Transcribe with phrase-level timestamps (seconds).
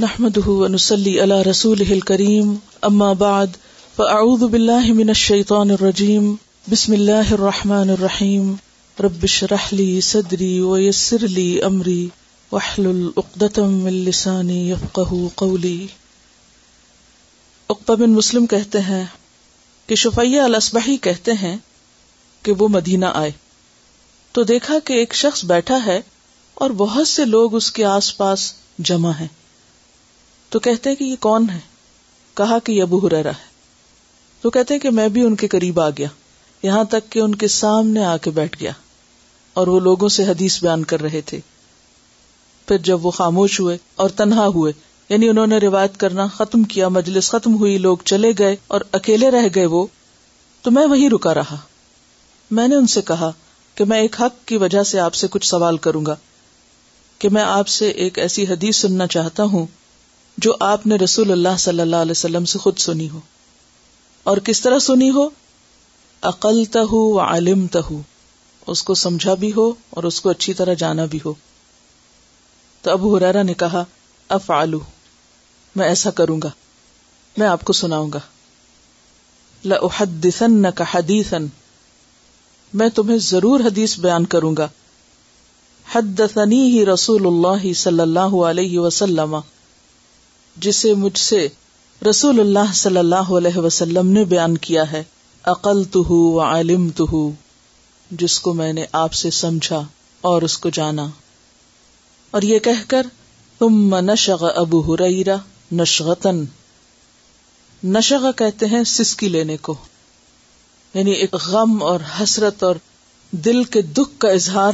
[0.00, 2.54] نحمده ونسلي على رسوله الكريم.
[2.86, 3.46] أما بعد،
[3.96, 6.34] فأعوذ بالله من الشيطان الرجيم.
[6.70, 8.54] بسم الله الرحمن الرحيم.
[9.00, 12.08] رب اشرح لي صدري ويسر لي أمري.
[12.52, 15.86] واحلل عقدة من لساني يفقه قولي.
[17.68, 19.04] عقبہ بن مسلم کہتے ہیں
[19.86, 21.56] کہ شفیہ الاسبحی کہتے ہیں
[22.42, 23.30] کہ وہ مدینہ آئے۔
[24.32, 26.00] تو دیکھا کہ ایک شخص بیٹھا ہے
[26.54, 29.37] اور بہت سے لوگ اس کے آس پاس جمع ہیں۔
[30.48, 31.60] تو کہتے کہ یہ کون ہے؟
[32.34, 33.48] کہا کہ یہ ابو ہرا ہے۔
[34.40, 36.08] تو کہتے کہ میں بھی ان کے قریب آ گیا۔
[36.62, 38.72] یہاں تک کہ ان کے سامنے آ کے بیٹھ گیا۔
[39.52, 41.40] اور وہ لوگوں سے حدیث بیان کر رہے تھے۔
[42.68, 44.72] پھر جب وہ خاموش ہوئے اور تنہا ہوئے
[45.08, 49.30] یعنی انہوں نے روایت کرنا ختم کیا، مجلس ختم ہوئی، لوگ چلے گئے اور اکیلے
[49.30, 49.86] رہ گئے وہ،
[50.62, 51.56] تو میں وہی رکا رہا۔
[52.50, 53.32] میں نے ان سے کہا
[53.74, 56.14] کہ میں ایک حق کی وجہ سے آپ سے کچھ سوال کروں گا،
[57.18, 59.66] کہ میں آپ سے ایک ایسی حدیث سننا چاہتا ہوں
[60.38, 63.20] جو آپ نے رسول اللہ صلی اللہ علیہ وسلم سے خود سنی ہو۔
[64.22, 65.28] اور کس طرح سنی ہو؟
[66.22, 67.78] عقل تہ عالم تہ
[68.66, 71.34] اس کو سمجھا بھی ہو اور اس کو اچھی طرح جانا بھی ہو۔
[72.82, 73.84] تو ابو حرارا نے کہا
[74.28, 74.80] اف آلو
[75.76, 76.50] میں ایسا کروں گا،
[77.36, 78.20] میں آپ کو سناؤں گا۔
[79.64, 81.46] لحدن کا حدیثن
[82.74, 84.68] میں تمہیں ضرور حدیث بیان کروں گا۔
[85.92, 89.36] حدثنی ہی رسول اللہ صلی اللہ علیہ وسلم۔
[90.60, 91.48] جسے مجھ سے
[92.10, 95.02] رسول اللہ صلی اللہ علیہ وسلم نے بیان کیا ہے
[95.42, 97.30] عقل تو عالم تو
[98.10, 99.82] جس کو میں نے آپ سے سمجھا
[100.20, 101.06] اور اس کو جانا۔
[102.30, 103.06] اور یہ کہہ کر
[103.58, 105.36] تم نشغ ابو ہریرا
[105.72, 106.44] نشغتن
[107.84, 109.74] نشغ کہتے ہیں سسکی لینے کو۔
[110.94, 112.74] یعنی ایک غم اور حسرت اور
[113.30, 114.72] دل کے دکھ کا اظہار،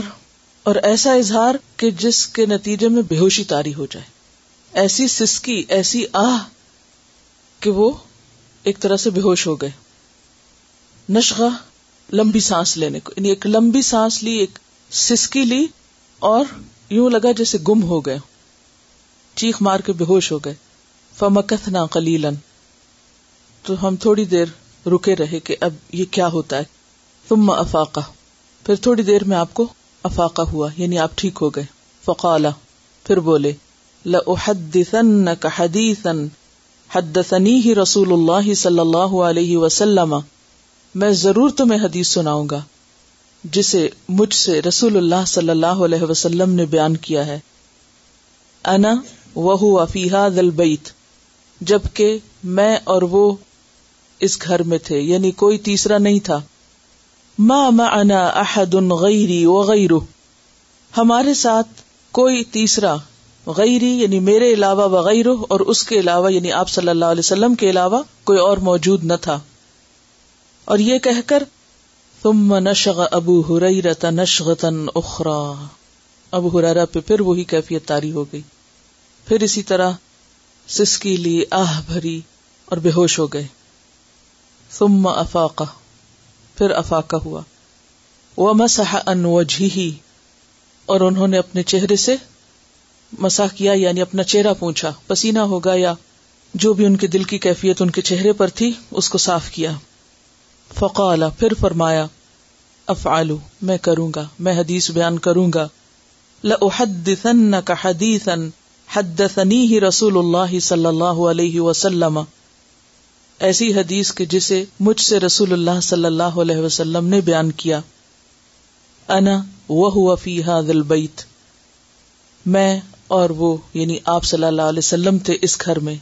[0.62, 4.13] اور ایسا اظہار کہ جس کے نتیجے میں بے ہوشی تاری ہو جائے۔
[4.75, 6.44] ایسی سسکی، ایسی آہ
[7.61, 7.91] کہ وہ
[8.62, 9.70] ایک طرح سے بے ہوش ہو گئے۔
[11.08, 11.48] نشغا
[12.12, 14.58] لمبی سانس لینے کو یعنی ایک لمبی سانس لی، ایک
[14.90, 15.67] سسکی لی
[16.18, 16.45] اور
[16.90, 18.18] یوں لگا جیسے گم ہو گئے۔
[19.34, 20.55] چیخ مار کے بے ہوش ہو گئے۔
[21.18, 22.34] فمکت نہ کلیلن
[23.63, 24.46] تو ہم تھوڑی دیر
[24.86, 26.64] رکے رہے کہ اب یہ کیا ہوتا ہے۔
[27.29, 28.01] تم افاقہ
[28.64, 29.67] پھر تھوڑی دیر میں آپ کو
[30.02, 31.64] افاقہ ہوا یعنی آپ ٹھیک ہو گئے۔
[32.05, 32.51] فقالا
[33.05, 33.52] پھر بولے
[34.06, 36.22] لَأُحَدِّثَنَّكَ حَدِيثًا
[36.94, 40.16] حَدَّثَنِيهِ رسول اللہ صلی اللہ علیہ وسلم.
[40.94, 42.60] میں ضرور تمہیں حدیث سناؤں گا،
[43.44, 47.40] جسے مجھ سے رسول اللہ صلی اللہ علیہ وسلم نے بیان کیا ہے۔
[48.64, 48.94] انا
[49.34, 50.88] وہ فیحا دل بیت
[51.60, 53.32] جبکہ میں اور وہ
[54.20, 56.40] اس گھر میں تھے یعنی کوئی تیسرا نہیں تھا۔
[57.38, 59.98] ما معنا احد غیری وغیرہ
[60.96, 61.68] ہمارے ساتھ
[62.10, 62.96] کوئی تیسرا
[63.46, 67.55] غیری یعنی میرے علاوہ وغیرہ، اور اس کے علاوہ یعنی آپ صلی اللہ علیہ وسلم
[67.55, 69.40] کے علاوہ کوئی اور موجود نہ تھا۔
[70.64, 71.42] اور یہ کہہ کر
[72.22, 75.66] تم نشغ ابو ہریرت نشغتن اخرا
[76.30, 78.40] ابو ہریرا پہ پھر وہی کیفیت تاری ہو گئی۔
[79.28, 79.92] پھر اسی طرح
[80.68, 82.20] سسکی لی، آہ بھری،
[82.64, 83.46] اور بے ہوش ہو گئے۔
[84.70, 85.64] ثم افاقہ۔
[86.58, 87.40] پھر افاقہ ہوا۔
[88.36, 89.92] وہ مسح ان وجہی
[90.86, 92.16] اور انہوں نے اپنے چہرے سے
[93.18, 95.94] مساح کیا یعنی اپنا چہرہ پوچھا پسینہ ہوگا یا
[96.54, 99.50] جو بھی ان کے دل کی کیفیت ان کے چہرے پر تھی، اس کو صاف
[99.50, 99.72] کیا۔
[100.74, 102.06] فقال پھر فرمایا
[102.86, 105.68] افعالو میں کروں گا، میں حدیث بیان کروں گا۔
[106.44, 108.34] لأحدثنك حدیثا
[108.96, 112.20] حدثنیہ رسول اللہ صلی اللہ علیہ وسلم۔
[113.38, 117.80] ایسی حدیث کے جسے مجھ سے رسول اللہ صلی اللہ علیہ وسلم نے بیان کیا۔
[119.08, 121.20] انا وہ فی هذا البیت۔
[122.46, 125.94] میں اور وہ یعنی آپ صلی اللہ علیہ وسلم تھے اس گھر میں۔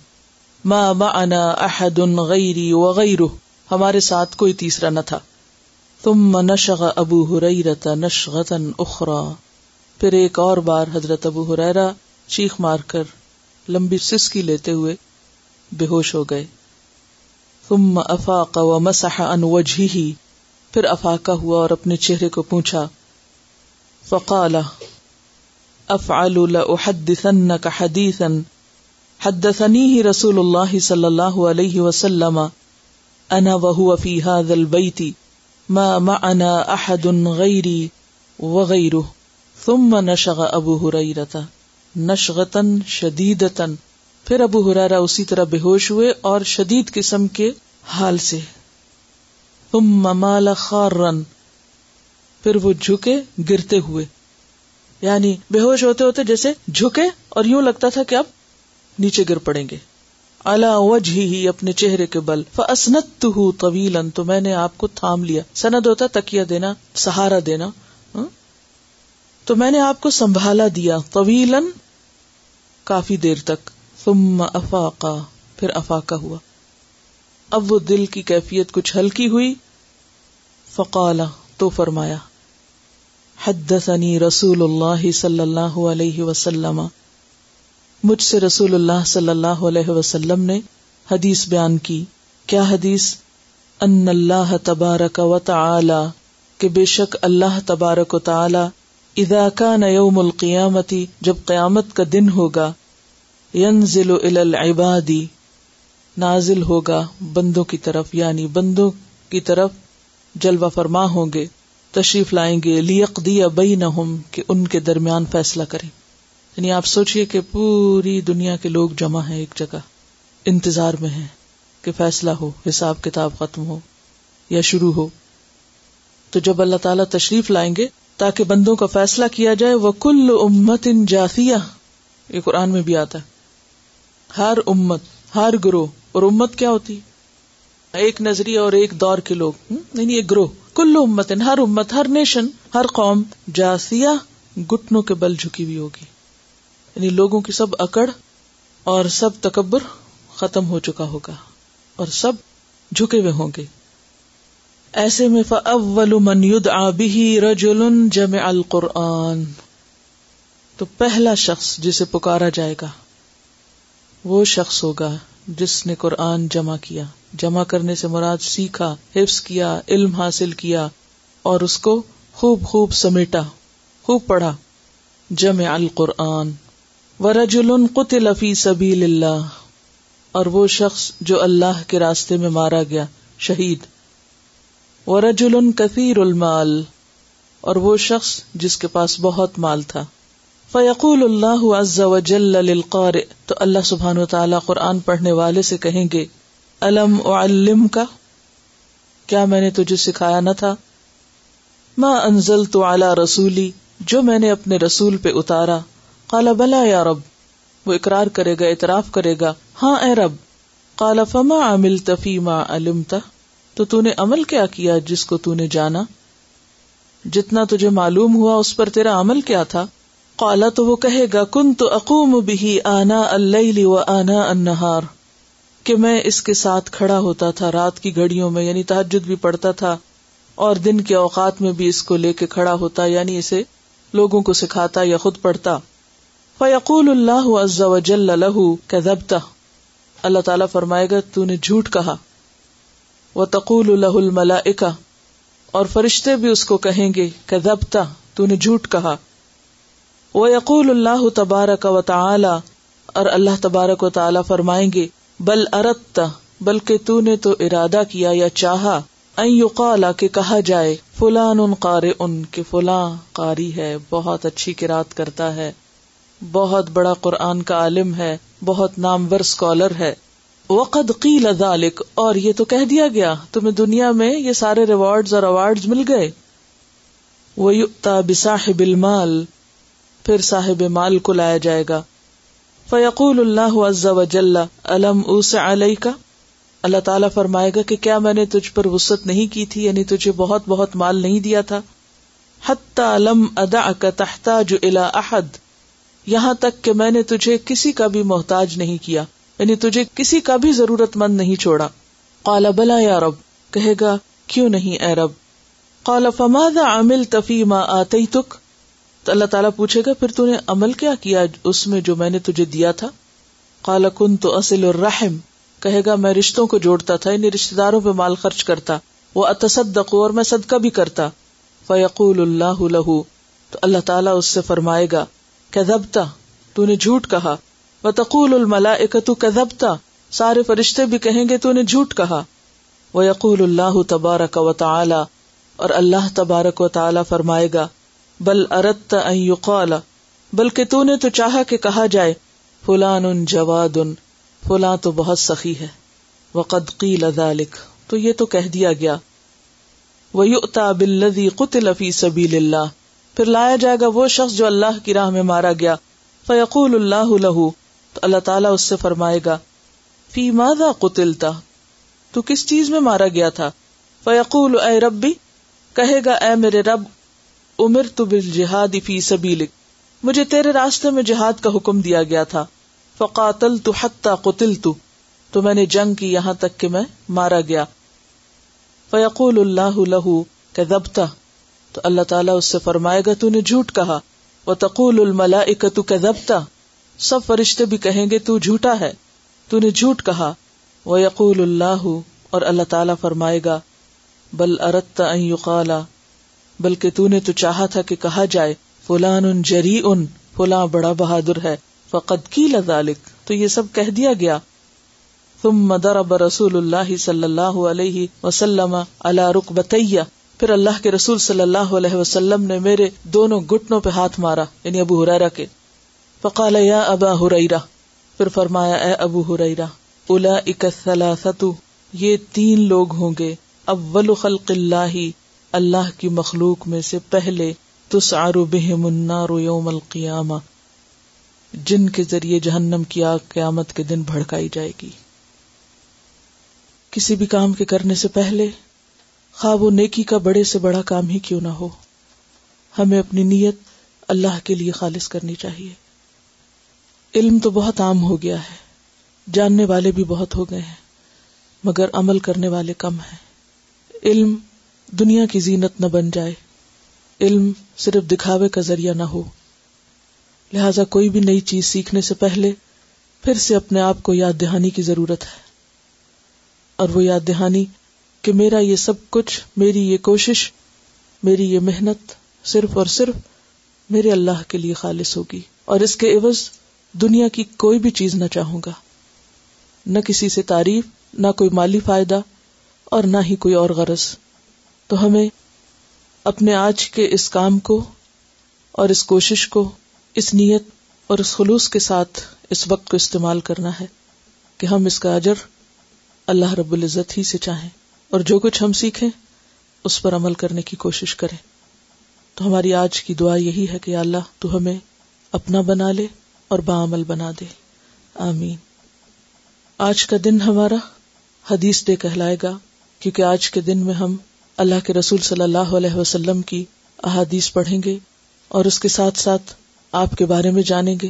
[0.64, 3.34] ما معنا احد غیری وغیرہ
[3.70, 5.18] ہمارے ساتھ کوئی تیسرا نہ تھا۔
[6.04, 9.32] ثم نشغ ابو ہریرت نشغتا اخرى
[9.98, 11.90] پھر ایک اور بار حضرت ابو ہریرا
[12.26, 13.02] چیخ مار کر
[13.68, 14.96] لمبی سسکی لیتے ہوئے
[15.72, 16.46] بے ہوش ہو گئے۔
[17.68, 20.10] ثم افاق ومسح عن وجهه
[20.72, 22.88] پھر افاقہ ہوا اور اپنے چہرے کو پوچھا،
[24.08, 24.56] فقال
[25.92, 28.40] افعل لاحدثنك حديثا.
[29.26, 32.38] حدثنيه رسول الله صلى الله عليه وسلم.
[33.30, 35.02] انا وهو في هذا البيت.
[35.68, 37.86] ما معنا احد غيري
[38.38, 39.00] وغيره.
[39.64, 41.40] ثم نشغ ابو هريره
[41.96, 43.74] نشغتن شدیدتن
[44.24, 47.50] پھر ابو ہرارا اسی طرح بے ہوش ہوئے اور شدید قسم کے
[47.86, 48.38] حال سے۔
[49.72, 51.22] ثم مال خارن.
[52.42, 53.16] پھر وہ جھکے
[53.50, 54.04] گرتے ہوئے۔
[55.02, 58.24] یعنی بے ہوش ہوتے ہوتے جیسے جھکے اور یوں لگتا تھا کہ اب
[58.98, 59.76] نیچے گر پڑیں گے۔
[60.44, 63.26] اللہ وجہ ہی اپنے چہرے کے بل۔ فسنت
[63.58, 67.66] طویل تو میں نے آپ کو تھام لیا۔ سند ہوتا تکیا دینا، سہارا دینا۔
[68.14, 68.26] ہاں؟
[69.44, 71.54] تو میں نے آپ کو سنبھالا دیا طویل
[72.84, 73.70] کافی دیر تک۔
[74.04, 75.14] ثم افاقا
[75.56, 76.38] پھر افاقہ ہوا۔
[77.50, 79.54] اب وہ دل کی کیفیت کچھ ہلکی ہوئی۔
[80.70, 81.24] فقالا
[81.56, 82.16] تو فرمایا
[83.46, 86.86] حدثنی رسول اللہ صلی اللہ علیہ وسلم.
[88.04, 90.60] مجھ سے رسول اللہ صلی اللہ علیہ وسلم نے
[91.10, 92.04] حدیث بیان کی.
[92.46, 93.14] کیا حدیث؟
[93.80, 96.02] ان اللہ تبارک و تعالی،
[96.58, 98.64] کہ بے شک اللہ تبارک و تعالی
[99.16, 102.72] اذا کان یوم القیامتی، جب قیامت کا دن ہوگا،
[103.54, 105.10] ینزل الى العباد،
[106.16, 108.90] نازل ہوگا بندوں کی طرف یعنی بندوں
[109.28, 109.70] کی طرف
[110.34, 111.46] جلوہ فرما ہوں گے۔
[111.92, 115.88] تشریف لائیں گے لیقضی بینہم کہ ان کے درمیان فیصلہ کریں۔
[116.56, 119.78] یعنی آپ سوچئے کہ پوری دنیا کے لوگ جمع ہیں ایک جگہ،
[120.44, 121.26] انتظار میں ہیں
[121.82, 123.80] کہ فیصلہ ہو، حساب کتاب ختم ہو
[124.50, 125.08] یا شروع ہو۔
[126.30, 127.86] تو جب اللہ تعالیٰ تشریف لائیں گے،
[128.16, 131.54] تاکہ بندوں کا فیصلہ کیا جائے وہ کل امت ان جافیہ
[132.28, 133.24] یہ قرآن میں بھی آتا ہے۔
[134.38, 135.00] ہر امت،
[135.34, 137.00] ہر گروہ، اور امت کیا ہوتی؟
[137.92, 142.08] ایک نظریہ اور ایک دور کے لوگ۔ یعنی ایک گروہ۔ کل امت ہر امت، ہر
[142.08, 143.22] نیشن، ہر قوم
[143.54, 144.08] جاسیہ
[144.60, 146.04] گٹنوں کے بل جھکی ہوئی ہوگی۔
[146.96, 148.10] یعنی لوگوں کی سب اکڑ
[148.84, 149.78] اور سب تکبر
[150.34, 151.34] ختم ہو چکا ہوگا
[151.96, 152.32] اور سب
[152.94, 153.64] جھکے ہوئے ہوں گے۔
[154.92, 159.44] ایسے میں فاول من آبی رجول جمع القرآن۔
[160.76, 162.86] تو پہلا شخص جسے پکارا جائے گا۔
[164.24, 165.16] وہ شخص ہوگا
[165.48, 167.04] جس نے قرآن جمع کیا۔
[167.38, 170.88] جمع کرنے سے مراد سیکھا، حفظ کیا، علم حاصل کیا
[171.42, 172.02] اور اس کو
[172.32, 173.42] خوب خوب سمیٹا،
[174.02, 174.56] خوب پڑھا۔
[175.30, 176.50] جمع القرآن۔
[177.20, 179.48] ورجل قتل فی سبیل اللہ
[180.32, 183.06] اور وہ شخص جو اللہ کے راستے میں مارا گیا،
[183.38, 183.78] شہید۔
[185.06, 186.82] ورجل کثیر المال۔
[187.60, 190.04] اور وہ شخص جس کے پاس بہت مال تھا۔
[190.72, 196.04] فیقول اللہ عز وجل للقارئ تو اللہ سبحانہ و تعالی قرآن پڑھنے والے سے کہیں
[196.12, 196.26] گے
[196.80, 198.04] علم اعلم کا
[199.26, 200.74] کیا میں نے تجھے سکھایا نہ تھا؟
[201.98, 203.70] ما انزلت علی رسولی
[204.00, 205.78] جو میں نے اپنے رسول پہ اتارا۔
[206.26, 207.18] کالا بلا یا رب۔
[207.86, 210.32] وہ اقرار کرے گا، اعتراف کرے گا۔ ہاں اے رب۔
[210.94, 213.18] کالا فما عمل تفیما علمتا
[213.74, 216.02] تو تو نے عمل کیا کیا جس کو تو نے جانا؟
[217.24, 219.86] جتنا تجھے معلوم ہوا، اس پر تیرا عمل کیا تھا؟
[220.42, 225.02] کالا تو وہ کہے گا کن تو اقوم بھی آنا اللہ و آنا انہار
[225.84, 229.34] کہ میں اس کے ساتھ کھڑا ہوتا تھا، رات کی گھڑیوں میں یعنی تحجد بھی
[229.34, 229.96] پڑتا تھا،
[230.54, 233.62] اور دن کے اوقات میں بھی اس کو لے کے کھڑا ہوتا یعنی اسے
[234.14, 235.78] لوگوں کو سکھاتا یا خود پڑھتا۔
[236.58, 239.34] فیقول اللہ عز وجل له كذبت
[240.22, 242.16] اللہ تعالیٰ فرمائے گا، تو نے جھوٹ کہا۔
[243.34, 244.94] وہ تقول له الملائکہ۔
[245.70, 247.96] اور فرشتے بھی اس کو کہیں گے كذبت
[248.34, 249.16] تو نے جھوٹ کہا۔
[250.34, 252.56] وہ یقول اللہ تبارک و تعالی
[253.06, 255.06] اور اللہ تبارک و تعالی فرمائیں گے،
[255.40, 256.20] بل ارت
[256.60, 259.00] بلکہ تو نے تو ارادہ کیا یا چاہا
[259.36, 265.14] این کہ کہا جائے، فلان ان قار ان کے فلاں قاری ہے، بہت اچھی قرات
[265.14, 265.72] کرتا ہے،
[266.52, 270.14] بہت بڑا قرآن کا عالم ہے، بہت نامور اسکالر ہے۔
[270.68, 275.32] وقد قیل ذالک اور یہ تو کہہ دیا گیا، تمہیں دنیا میں یہ سارے ریوارڈ
[275.32, 276.30] اور اوارڈ مل گئے۔
[277.56, 277.72] وہ
[278.26, 279.44] بصاحب المال
[280.24, 282.02] پھر صاحب مال کو لایا جائے گا۔
[282.90, 286.10] فیقول اللہ عز وجل علم اوس علیہ کا
[286.82, 290.04] اللہ تعالیٰ فرمائے گا کہ کیا میں نے تجھ پر وسط نہیں کی تھی یعنی
[290.04, 291.80] تجھے بہت بہت مال نہیں دیا تھا؟
[292.66, 295.56] حتی لم ادا کا تحتاج الى احد،
[296.26, 299.24] یہاں تک کہ میں نے تجھے کسی کا بھی محتاج نہیں کیا
[299.58, 301.88] یعنی تجھے کسی کا بھی ضرورت مند نہیں چھوڑا۔
[302.42, 303.34] کالا بلا یا رب۔
[303.70, 305.30] کہے گا، کیوں نہیں اے رب؟
[306.02, 308.54] کالا فماد عامل تفیما آتے تک
[309.24, 312.30] تو اللہ تعالیٰ پوچھے گا، پھر تو نے عمل کیا کیا اس میں جو میں
[312.30, 313.08] نے تجھے دیا تھا؟
[313.82, 315.36] کالا کن تو اصل الرحم۔
[315.80, 318.98] کہے گا، میں رشتوں کو جوڑتا تھا یعنی رشتے داروں پہ مال خرچ کرتا۔
[319.34, 321.28] وہ اتصدق اور میں صدقہ بھی کرتا۔
[321.86, 323.22] فیقول اللہ لہو
[323.70, 325.24] تو اللہ تعالیٰ اس سے فرمائے گا
[325.70, 326.24] کذبتا
[326.74, 327.56] تو نے جھوٹ کہا۔
[328.04, 328.72] و تقول
[329.38, 329.94] کذبتا
[330.30, 332.44] سارے فرشتے بھی کہیں گے، تو نے جھوٹ کہا۔
[333.14, 335.22] وہ یقول اللہ تبارک و تعالی۔
[335.76, 337.88] اور اللہ تبارک و تعالی فرمائے گا
[338.40, 339.92] بل ارت یقال،
[340.52, 342.34] بلکہ تو نے تو چاہا کہ کہا جائے،
[342.86, 344.14] فلان ان جواد ان
[344.68, 345.86] فلاں تو بہت سخی ہے،
[346.54, 349.16] وقد قیل ذلك تو یہ تو کہہ دیا گیا۔
[350.34, 350.44] وہ
[350.98, 352.84] بالذی قتل فی سبیل اللہ،
[353.36, 355.96] پھر لایا جائے گا وہ شخص جو اللہ کی راہ میں مارا گیا۔
[356.46, 357.70] فیقول اللہ لہو
[358.12, 359.58] تو اللہ تعالیٰ اس سے فرمائے گا،
[360.30, 361.50] فی مادا قتلتا؟
[362.32, 363.70] تو کس چیز میں مارا گیا تھا؟
[364.24, 365.32] فیقول اے ربی،
[365.94, 367.02] کہے گا اے میرے رب
[367.82, 369.70] عمر تو بال جہاد فی سبیلک۔
[370.22, 372.64] مجھے تیرے راستے میں جہاد کا حکم دیا گیا تھا۔
[373.18, 374.94] فقاتل تو حتہ قتل تو
[375.50, 377.84] تو میں نے جنگ کی یہاں تک کہ میں مارا گیا۔
[379.10, 381.24] فیقول اللہ لہو کہ دبتا
[381.92, 384.18] تو اللہ تعالیٰ اس سے فرمائے گا تو نے جھوٹ کہا۔
[384.66, 385.62] وہ تقول الملا
[385.94, 386.14] تو کہ
[387.18, 389.12] سب فرشتے بھی کہیں گے، تو جھوٹا ہے۔
[389.68, 390.54] تو نے جھوٹ کہا۔
[391.04, 392.18] وہ یقول اللہ
[392.50, 393.80] اور اللہ تعالیٰ فرمائے گا،
[394.52, 396.00] بل ارت یقالا۔
[396.80, 398.74] بلکہ تو نے تو چاہا تھا کہ کہا جائے،
[399.06, 400.26] فلان ان جری ان
[400.56, 401.76] فلاں بڑا بہادر ہے،
[402.12, 404.58] فقد کی لذالک تو یہ سب کہہ دیا گیا۔
[405.62, 410.22] تم مدر اب رسول اللہ صلی اللہ علیہ وسلم اللہ رک بتیا
[410.60, 414.64] پھر اللہ کے رسول صلی اللہ علیہ وسلم نے میرے دونوں گٹنوں پہ ہاتھ مارا
[414.84, 415.66] یعنی ابو ہریرا کے۔
[416.42, 417.78] فقال یا ابا ہریرا
[418.38, 419.84] پھر فرمایا، اے ابو ہریرا
[420.28, 421.64] الا اکثلاثت
[422.12, 425.16] یہ تین لوگ ہوں گے، اول خلق اللہ
[425.72, 427.72] اللہ کی مخلوق میں سے پہلے
[428.08, 430.54] تسعر بہم النار یوم القیامہ،
[431.72, 435.10] جن کے ذریعے جہنم کی آگ قیامت کے دن بھڑکائی جائے گی۔
[437.10, 438.68] کسی بھی کام کے کرنے سے پہلے
[439.52, 441.88] خواب و نیکی کا بڑے سے بڑا کام ہی کیوں نہ ہو،
[442.98, 443.76] ہمیں اپنی نیت
[444.28, 445.94] اللہ کے لیے خالص کرنی چاہیے۔
[447.34, 448.76] علم تو بہت عام ہو گیا ہے،
[449.52, 451.00] جاننے والے بھی بہت ہو گئے ہیں،
[451.84, 453.38] مگر عمل کرنے والے کم ہیں۔
[454.24, 454.54] علم
[455.18, 456.54] دنیا کی زینت نہ بن جائے۔
[457.40, 459.42] علم صرف دکھاوے کا ذریعہ نہ ہو۔
[460.72, 462.72] لہذا کوئی بھی نئی چیز سیکھنے سے پہلے
[463.44, 465.62] پھر سے اپنے آپ کو یاد دہانی کی ضرورت ہے۔
[466.96, 467.84] اور وہ یاد دہانی
[468.42, 470.72] کہ میرا یہ سب کچھ، میری یہ کوشش،
[471.42, 472.32] میری یہ محنت
[472.64, 473.34] صرف اور صرف
[474.10, 476.70] میرے اللہ کے لیے خالص ہوگی۔ اور اس کے عوض
[477.12, 478.92] دنیا کی کوئی بھی چیز نہ چاہوں گا۔
[480.06, 481.04] نہ کسی سے تعریف،
[481.34, 482.40] نہ کوئی مالی فائدہ
[483.04, 484.36] اور نہ ہی کوئی اور غرض۔
[485.12, 485.48] تو ہمیں
[486.44, 488.04] اپنے آج کے اس کام کو
[488.92, 489.90] اور اس کوشش کو،
[490.34, 490.82] اس نیت
[491.26, 492.40] اور اس خلوص کے ساتھ
[492.70, 494.06] اس وقت کو استعمال کرنا ہے
[494.78, 495.52] کہ ہم اس کا اجر
[496.46, 497.88] اللہ رب العزت ہی سے چاہیں۔
[498.30, 499.28] اور جو کچھ ہم سیکھیں،
[500.04, 501.56] اس پر عمل کرنے کی کوشش کریں۔
[502.54, 504.98] تو ہماری آج کی دعا یہی ہے کہ اللہ، تو ہمیں
[505.52, 506.26] اپنا بنا لے
[506.68, 507.66] اور بعمل بنا دے۔
[508.34, 508.76] آمین۔
[509.98, 510.96] آج کا دن ہمارا
[511.70, 512.78] حدیث دے کہلائے گا،
[513.18, 514.36] کیونکہ آج کے دن میں ہم
[514.76, 516.84] اللہ کے رسول صلی اللہ علیہ وسلم کی
[517.22, 518.18] احادیث پڑھیں گے
[518.68, 519.74] اور اس کے ساتھ ساتھ
[520.12, 521.28] آپ کے بارے میں جانیں گے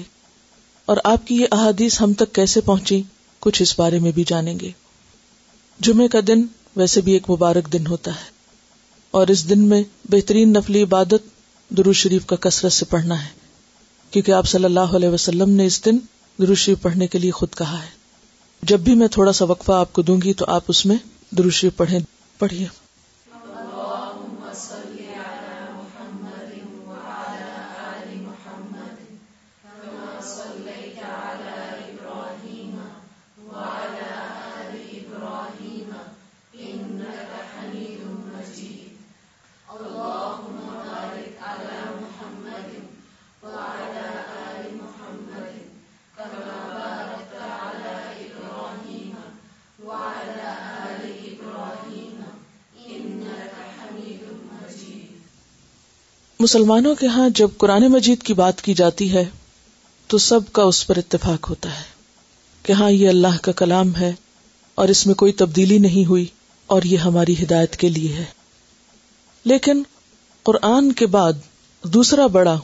[0.85, 3.03] اور آپ کی یہ احادیث ہم تک کیسے پہنچی
[3.39, 4.71] کچھ اس بارے میں بھی جانیں گے۔
[5.81, 6.45] جمعے کا دن
[6.77, 8.31] ویسے بھی ایک مبارک دن ہوتا ہے
[9.11, 11.23] اور اس دن میں بہترین نفلی عبادت
[11.77, 13.29] درو شریف کا کثرت سے پڑھنا ہے،
[14.11, 15.99] کیونکہ آپ صلی اللہ علیہ وسلم نے اس دن
[16.39, 17.89] درو شریف پڑھنے کے لیے خود کہا ہے۔
[18.63, 20.97] جب بھی میں تھوڑا سا وقفہ آپ کو دوں گی تو آپ اس میں
[21.31, 21.99] دروشی پڑھیں،
[22.39, 22.82] پڑھیے۔
[56.43, 59.25] مسلمانوں کے ہاں جب قرآن مجید کی بات کی جاتی ہے،
[60.07, 61.85] تو سب کا اس پر اتفاق ہوتا ہے
[62.63, 64.13] کہ ہاں یہ اللہ کا کلام ہے
[64.75, 66.27] اور اس میں کوئی تبدیلی نہیں ہوئی
[66.67, 68.25] اور یہ ہماری ہدایت کے لیے ہے۔
[69.45, 69.83] لیکن
[70.43, 71.33] قرآن کے بعد
[71.85, 72.59] دوسرا بڑا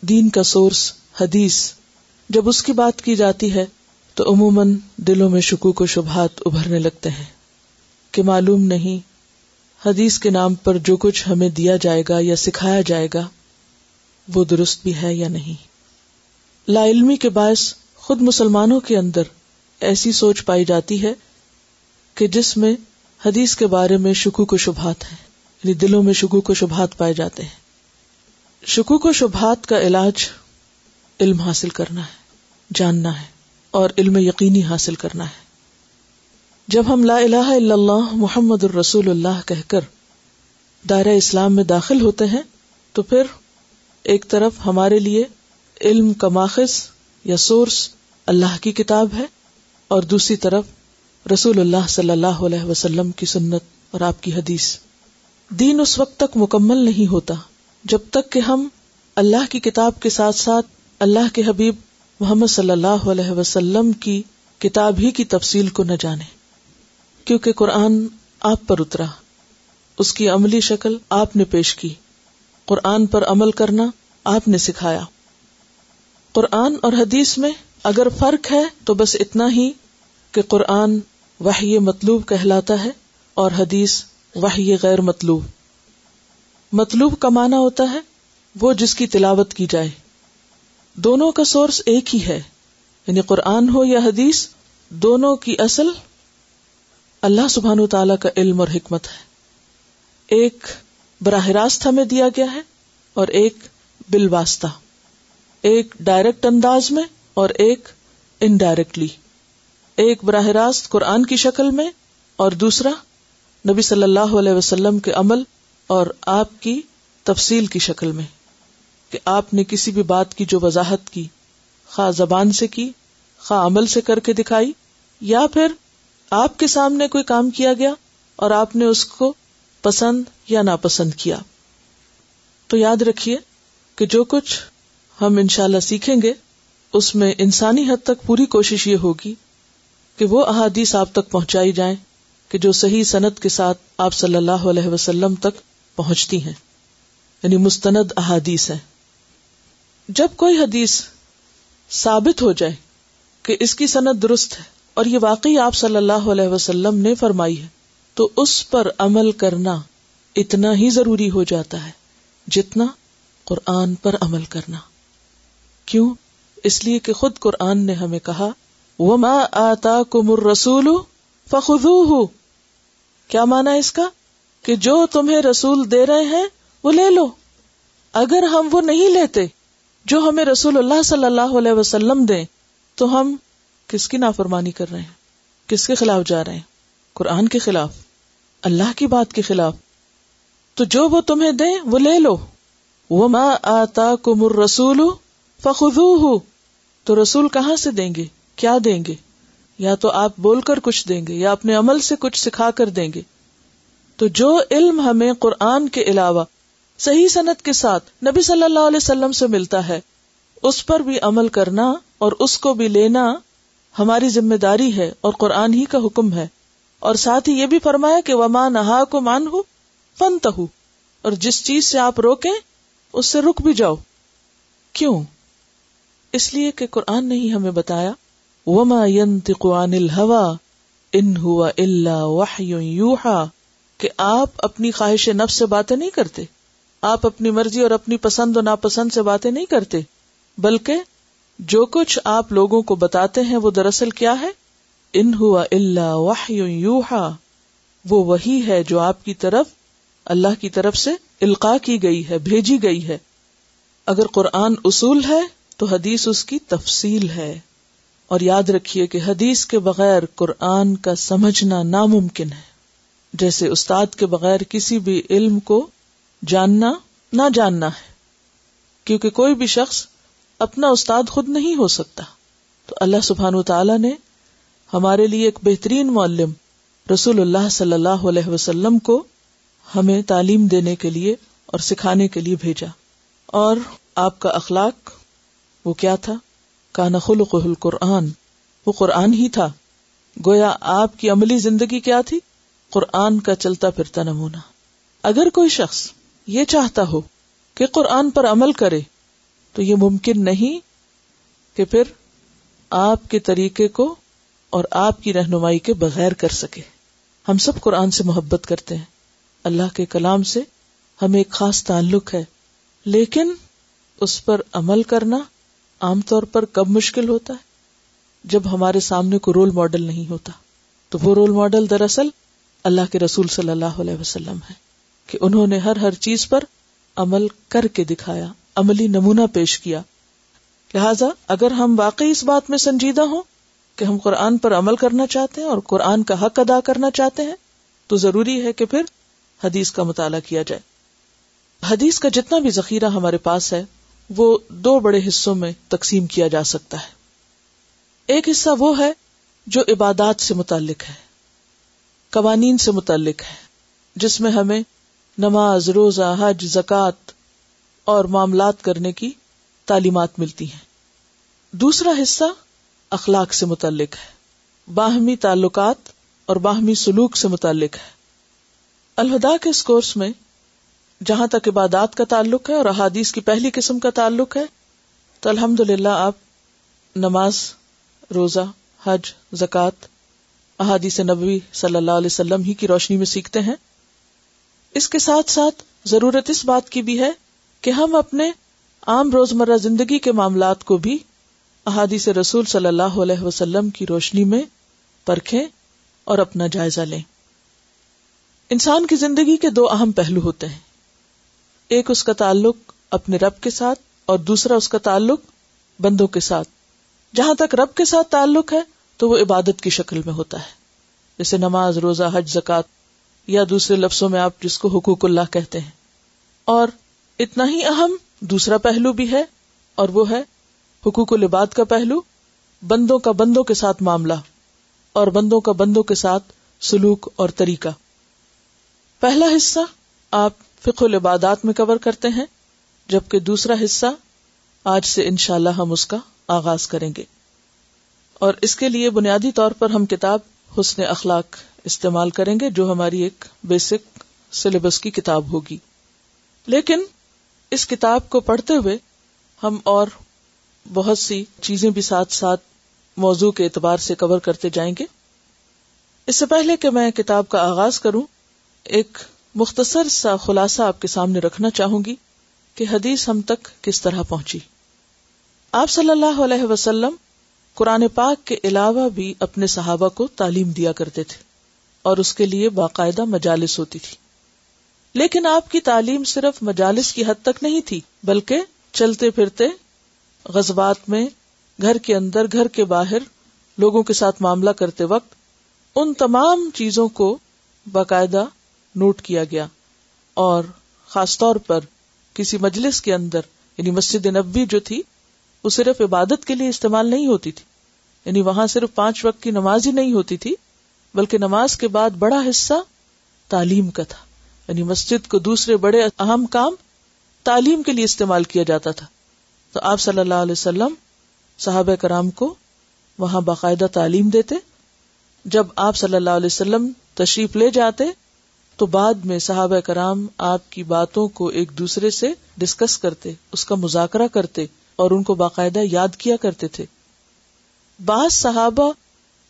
[0.00, 1.72] دین کا سورس، حدیث،
[2.28, 3.66] جب اس کی بات کی جاتی ہے،
[4.14, 7.24] تو عموماً دلوں میں شکوک و شبہات ابھرنے لگتے ہیں
[8.12, 9.13] کہ معلوم نہیں
[9.86, 13.28] حدیث کے نام پر جو کچھ ہمیں دیا جائے گا یا سکھایا جائے گا،
[14.34, 15.54] وہ درست بھی ہے یا نہیں؟
[16.68, 19.22] لا علمی کے باعث خود مسلمانوں کے اندر
[19.80, 21.12] ایسی سوچ پائی جاتی ہے
[22.14, 22.74] کہ جس میں
[23.26, 25.18] حدیث کے بارے میں شکو کو شبہات ہیں
[25.64, 27.64] یعنی دلوں میں شکو کو شبہات پائے جاتے ہیں۔
[28.66, 30.30] شکو کو شبہات کا علاج
[31.20, 32.12] علم حاصل کرنا ہے،
[32.74, 33.26] جاننا ہے
[33.70, 35.43] اور علم یقینی حاصل کرنا ہے۔
[36.68, 39.80] جب ہم لا الہ الا اللہ محمد الرسول اللہ کہہ کر
[40.84, 42.40] دائرہ اسلام میں داخل ہوتے ہیں،
[42.94, 43.22] تو پھر
[44.04, 45.24] ایک طرف ہمارے لیے
[45.80, 46.72] علم کا ماخذ
[47.24, 47.88] یا سورس
[48.26, 49.24] اللہ کی کتاب ہے،
[49.90, 54.76] اور دوسری طرف رسول اللہ صلی اللہ علیہ وسلم کی سنت اور آپ کی حدیث۔
[55.50, 57.34] دین اس وقت تک مکمل نہیں ہوتا
[57.84, 58.68] جب تک کہ ہم
[59.16, 60.66] اللہ کی کتاب کے ساتھ ساتھ
[61.00, 61.74] اللہ کے حبیب
[62.20, 64.22] محمد صلی اللہ علیہ وسلم کی
[64.60, 66.32] کتاب ہی کی تفصیل کو نہ جانے
[67.24, 68.06] کیونکہ قرآن
[68.40, 69.04] آپ پر اترا،
[69.98, 71.94] اس کی عملی شکل آپ نے پیش کی۔
[72.64, 73.86] قرآن پر عمل کرنا
[74.24, 75.04] آپ نے سکھایا۔
[76.32, 77.50] قرآن اور حدیث میں
[77.82, 79.72] اگر فرق ہے تو بس اتنا ہی
[80.32, 80.98] کہ قرآن
[81.40, 82.90] وحی مطلوب کہلاتا ہے
[83.34, 84.02] اور حدیث
[84.34, 85.42] وحی غیر مطلوب۔
[86.72, 87.98] مطلوب کا معنی ہوتا ہے
[88.60, 89.90] وہ جس کی تلاوت کی جائے۔
[90.94, 92.42] دونوں کا سورس ایک ہی ہے
[93.06, 94.46] یعنی قرآن ہو یا حدیث،
[94.88, 95.86] دونوں کی اصل
[97.24, 99.24] اللہ سبحان و تعالی کا علم اور حکمت ہے۔
[100.26, 100.66] ایک
[101.20, 102.60] براہ راست ہمیں دیا گیا ہے
[103.14, 103.56] اور ایک
[104.10, 104.66] بالواسطہ۔
[105.62, 107.02] ایک ڈائریکٹ انداز میں
[107.34, 107.88] اور ایک
[108.40, 109.06] انڈائریکٹلی
[109.96, 111.90] ایک براہ راست قرآن کی شکل میں
[112.36, 112.90] اور دوسرا
[113.68, 115.42] نبی صلی اللہ علیہ وسلم کے عمل
[115.86, 116.80] اور آپ کی
[117.22, 118.24] تفصیل کی شکل میں۔
[119.10, 121.28] کہ آپ نے کسی بھی بات کی جو وضاحت کی،
[121.86, 122.90] خواہ زبان سے کی،
[123.38, 124.72] خواہ عمل سے کر کے دکھائی
[125.20, 125.66] یا پھر
[126.30, 127.94] آپ کے سامنے کوئی کام کیا گیا
[128.36, 129.34] اور آپ نے اس کو
[129.82, 131.38] پسند یا ناپسند کیا؟
[132.66, 133.36] تو یاد رکھیے
[133.96, 134.60] کہ جو کچھ
[135.20, 136.32] ہم انشاءاللہ سیکھیں گے،
[136.92, 139.34] اس میں انسانی حد تک پوری کوشش یہ ہوگی
[140.16, 141.96] کہ وہ احادیث آپ تک پہنچائی جائیں
[142.48, 145.60] کہ جو صحیح صنعت کے ساتھ آپ صلی اللہ علیہ وسلم تک
[145.96, 146.52] پہنچتی ہیں۔
[147.42, 148.78] یعنی مستند احادیث ہے
[150.08, 151.02] جب کوئی حدیث
[151.90, 152.74] ثابت ہو جائے
[153.42, 157.14] کہ اس کی صنعت درست ہے اور یہ واقعی آپ صلی اللہ علیہ وسلم نے
[157.14, 157.66] فرمائی ہے،
[158.14, 159.80] تو اس پر عمل کرنا
[160.36, 161.90] اتنا ہی ضروری ہو جاتا ہے
[162.46, 162.84] جتنا
[163.44, 164.78] قرآن پر عمل کرنا۔
[165.86, 166.14] کیوں؟
[166.64, 168.48] اس لیے کہ خود قرآن نے ہمیں کہا
[168.98, 170.88] وہ آتا کمر رسول
[171.50, 172.26] فخو
[173.28, 174.08] کیا مانا اس کا؟
[174.62, 176.44] کہ جو تمہیں رسول دے رہے ہیں،
[176.84, 177.26] وہ لے لو۔
[178.12, 179.46] اگر ہم وہ نہیں لیتے
[180.04, 182.44] جو ہمیں رسول اللہ صلی اللہ علیہ وسلم دیں،
[182.94, 183.36] تو ہم
[183.88, 185.14] کس کی نافرمانی کر رہے ہیں؟
[185.66, 186.60] کس کے خلاف جا رہے ہیں؟
[187.14, 187.92] قرآن کے خلاف،
[188.62, 189.74] اللہ کی بات کے خلاف۔
[190.74, 192.36] تو جو وہ تمہیں دیں، وہ لے لو۔
[193.10, 195.00] وہ ماں آتا کمر رسول
[195.62, 196.38] فخو
[197.04, 198.24] تو رسول کہاں سے دیں گے؟
[198.56, 199.14] کیا دیں گے؟
[199.78, 202.88] یا تو آپ بول کر کچھ دیں گے، یا اپنے عمل سے کچھ سکھا کر
[202.88, 203.22] دیں گے۔
[204.16, 206.44] تو جو علم ہمیں قرآن کے علاوہ،
[206.98, 210.00] صحیح صنعت کے ساتھ نبی صلی اللہ علیہ وسلم سے ملتا ہے،
[210.62, 213.34] اس پر بھی عمل کرنا اور اس کو بھی لینا
[213.98, 216.46] ہماری ذمہ داری ہے اور قرآن ہی کا حکم ہے۔
[216.98, 219.62] اور ساتھ ہی یہ بھی فرمایا کہ وما نہا کو مان ہو
[220.18, 220.38] فن
[221.22, 222.52] اور جس چیز سے آپ روکیں،
[223.12, 223.94] اس سے رک بھی جاؤ۔
[224.92, 225.22] کیوں؟
[226.32, 228.12] اس لیے کہ قرآن نے ہی ہمیں بتایا،
[228.66, 230.54] وما عن الهوى
[231.12, 233.00] ان ہوا اللہ وحی
[233.98, 236.44] کہ آپ اپنی خواہش نفس سے باتیں نہیں کرتے۔
[237.02, 240.00] آپ اپنی مرضی اور اپنی پسند و ناپسند سے باتیں نہیں کرتے،
[240.58, 240.94] بلکہ
[241.58, 244.50] جو کچھ آپ لوگوں کو بتاتے ہیں وہ دراصل کیا ہے؟
[245.12, 249.66] ان ہوا اللہ وحی وہ وہی ہے جو آپ کی طرف،
[250.24, 253.18] اللہ کی طرف سے القا کی گئی ہے، بھیجی گئی ہے۔
[254.06, 255.40] اگر قرآن اصول ہے
[255.76, 257.58] تو حدیث اس کی تفصیل ہے۔
[258.26, 262.74] اور یاد رکھیے کہ حدیث کے بغیر قرآن کا سمجھنا ناممکن ہے۔
[263.32, 265.86] جیسے استاد کے بغیر کسی بھی علم کو
[266.46, 266.92] جاننا
[267.32, 268.12] نہ جاننا ہے۔
[269.04, 270.06] کیونکہ کوئی بھی شخص
[270.58, 272.24] اپنا استاد خود نہیں ہو سکتا۔
[272.86, 274.12] تو اللہ سبحان تعالی نے
[274.94, 276.52] ہمارے لیے ایک بہترین معلم
[277.14, 279.24] رسول اللہ صلی اللہ علیہ وسلم کو
[279.96, 281.36] ہمیں تعلیم دینے کے لیے
[281.66, 282.86] اور سکھانے کے لیے بھیجا۔
[283.46, 283.76] اور
[284.14, 285.10] آپ کا اخلاق
[285.84, 286.34] وہ کیا تھا؟
[286.92, 287.44] کا نخل
[287.80, 288.28] قرآن
[288.86, 289.72] وہ قرآن ہی تھا۔
[290.46, 292.40] گویا آپ کی عملی زندگی کیا تھی؟
[292.90, 294.56] قرآن کا چلتا پھرتا نمونہ۔
[295.22, 296.10] اگر کوئی شخص
[296.46, 297.20] یہ چاہتا ہو
[297.74, 299.00] کہ قرآن پر عمل کرے
[299.74, 300.78] تو یہ ممکن نہیں
[301.76, 302.02] کہ پھر
[302.90, 304.14] آپ کے طریقے کو
[304.70, 306.82] اور آپ کی رہنمائی کے بغیر کر سکے۔
[307.48, 309.04] ہم سب قرآن سے محبت کرتے ہیں۔
[309.64, 310.60] اللہ کے کلام سے
[311.22, 312.44] ہمیں ایک خاص تعلق ہے۔
[313.04, 313.52] لیکن
[314.20, 315.38] اس پر عمل کرنا
[316.00, 317.58] عام طور پر کب مشکل ہوتا ہے؟
[318.44, 320.52] جب ہمارے سامنے کوئی رول ماڈل نہیں ہوتا۔
[321.08, 322.28] تو وہ رول ماڈل دراصل
[322.84, 324.74] اللہ کے رسول صلی اللہ علیہ وسلم ہے
[325.26, 326.64] کہ انہوں نے ہر ہر چیز پر
[327.16, 330.00] عمل کر کے دکھایا۔ عملی نمونہ پیش کیا۔
[330.94, 333.42] لہذا اگر ہم واقعی اس بات میں سنجیدہ ہوں
[333.96, 337.42] کہ ہم قرآن پر عمل کرنا چاہتے ہیں اور قرآن کا حق ادا کرنا چاہتے
[337.42, 337.54] ہیں،
[338.06, 339.02] تو ضروری ہے کہ پھر
[339.64, 340.80] حدیث کا مطالعہ کیا جائے۔
[341.86, 343.84] حدیث کا جتنا بھی ذخیرہ ہمارے پاس ہے،
[344.30, 347.12] وہ دو بڑے حصوں میں تقسیم کیا جا سکتا ہے۔
[348.26, 349.12] ایک حصہ وہ ہے
[349.66, 351.14] جو عبادات سے متعلق ہے،
[352.30, 353.56] قوانین سے متعلق ہے،
[354.16, 354.82] جس میں ہمیں
[355.38, 357.33] نماز، روزہ، حج زکات
[358.04, 359.30] اور معاملات کرنے کی
[359.84, 360.78] تعلیمات ملتی ہیں۔
[361.72, 362.44] دوسرا حصہ
[363.10, 364.34] اخلاق سے متعلق ہے۔
[364.94, 365.96] باہمی تعلقات
[366.46, 368.10] اور باہمی سلوک سے متعلق ہے۔
[369.16, 370.30] الہدا کے اس کورس میں
[371.24, 374.64] جہاں تک عبادات کا تعلق ہے اور احادیث کی پہلی قسم کا تعلق ہے،
[375.40, 376.34] تو الحمد للہ آپ
[377.16, 377.74] نماز،
[378.34, 378.60] روزہ،
[379.06, 380.06] حج، زکوٰۃ،
[380.78, 383.74] احادیث نبوی صلی اللہ علیہ وسلم ہی کی روشنی میں سیکھتے ہیں۔
[384.94, 387.30] اس کے ساتھ ساتھ ضرورت اس بات کی بھی ہے
[387.84, 388.50] کہ ہم اپنے
[389.06, 391.18] عام روزمرہ زندگی کے معاملات کو بھی
[391.86, 394.62] احادیث رسول صلی اللہ علیہ وسلم کی روشنی میں
[395.24, 395.64] پرکھیں
[396.24, 397.20] اور اپنا جائزہ لیں۔
[398.70, 400.78] انسان کی زندگی کے دو اہم پہلو ہوتے ہیں۔
[401.88, 402.76] ایک اس کا تعلق
[403.10, 405.40] اپنے رب کے ساتھ اور دوسرا اس کا تعلق
[406.00, 406.68] بندوں کے ساتھ۔
[407.34, 408.80] جہاں تک رب کے ساتھ تعلق ہے
[409.16, 410.70] تو وہ عبادت کی شکل میں ہوتا ہے۔
[411.38, 412.84] جیسے نماز، روزہ، حج زکات
[413.46, 415.90] یا دوسرے لفظوں میں آپ جس کو حقوق اللہ کہتے ہیں۔
[416.64, 416.88] اور
[417.38, 419.44] اتنا ہی اہم دوسرا پہلو بھی ہے
[419.94, 420.40] اور وہ ہے
[421.06, 422.20] حقوق العباد کا پہلو،
[422.82, 424.34] بندوں کا بندوں کے ساتھ معاملہ
[425.12, 427.88] اور بندوں کا بندوں کے ساتھ سلوک اور طریقہ۔
[429.20, 429.80] پہلا حصہ
[430.30, 432.44] آپ فقہ العبادات میں کور کرتے ہیں،
[433.08, 434.06] جبکہ دوسرا حصہ
[434.84, 436.16] آج سے انشاءاللہ ہم اس کا
[436.48, 437.22] آغاز کریں گے۔
[438.34, 440.38] اور اس کے لیے بنیادی طور پر ہم کتاب
[440.80, 441.46] حسن اخلاق
[441.84, 445.78] استعمال کریں گے، جو ہماری ایک بیسک سلیبس کی کتاب ہوگی۔
[446.66, 447.00] لیکن
[447.74, 448.98] اس کتاب کو پڑھتے ہوئے
[449.62, 450.06] ہم اور
[450.92, 452.60] بہت سی چیزیں بھی ساتھ ساتھ
[453.16, 455.04] موضوع کے اعتبار سے کور کرتے جائیں گے۔
[456.26, 458.22] اس سے پہلے کہ میں کتاب کا آغاز کروں،
[458.84, 459.18] ایک
[459.54, 462.14] مختصر سا خلاصہ آپ کے سامنے رکھنا چاہوں گی
[462.74, 464.58] کہ حدیث ہم تک کس طرح پہنچی۔
[465.72, 467.16] آپ صلی اللہ علیہ وسلم
[467.74, 471.42] قرآن پاک کے علاوہ بھی اپنے صحابہ کو تعلیم دیا کرتے تھے
[472.02, 474.23] اور اس کے لیے باقاعدہ مجالس ہوتی تھی
[475.14, 478.60] لیکن آپ کی تعلیم صرف مجالس کی حد تک نہیں تھی، بلکہ
[478.92, 479.64] چلتے پھرتے
[480.44, 481.26] غزبات میں،
[481.82, 483.18] گھر کے اندر، گھر کے باہر،
[483.78, 485.34] لوگوں کے ساتھ معاملہ کرتے وقت
[485.96, 487.38] ان تمام چیزوں کو
[487.92, 488.44] باقاعدہ
[488.94, 489.66] نوٹ کیا گیا۔
[490.34, 490.64] اور
[491.06, 491.80] خاص طور پر
[492.34, 493.40] کسی مجلس کے اندر
[493.78, 495.02] یعنی مسجد نبی جو تھی،
[495.64, 497.64] وہ صرف عبادت کے لیے استعمال نہیں ہوتی تھی۔
[498.24, 500.54] یعنی وہاں صرف پانچ وقت کی نماز ہی نہیں ہوتی تھی،
[501.14, 502.74] بلکہ نماز کے بعد بڑا حصہ
[503.48, 504.33] تعلیم کا تھا۔
[504.68, 506.74] یعنی مسجد کو دوسرے بڑے اہم کام
[507.42, 509.06] تعلیم کے لیے استعمال کیا جاتا تھا۔
[509.72, 510.94] تو آپ صلی اللہ علیہ وسلم
[511.58, 512.54] صحابہ کرام کو
[513.18, 514.54] وہاں باقاعدہ تعلیم دیتے۔
[515.44, 518.04] جب آپ صلی اللہ علیہ وسلم تشریف لے جاتے،
[518.76, 523.64] تو بعد میں صحابہ کرام آپ کی باتوں کو ایک دوسرے سے ڈسکس کرتے، اس
[523.64, 526.86] کا مذاکرہ کرتے اور ان کو باقاعدہ یاد کیا کرتے تھے۔
[528.04, 528.92] بعض صحابہ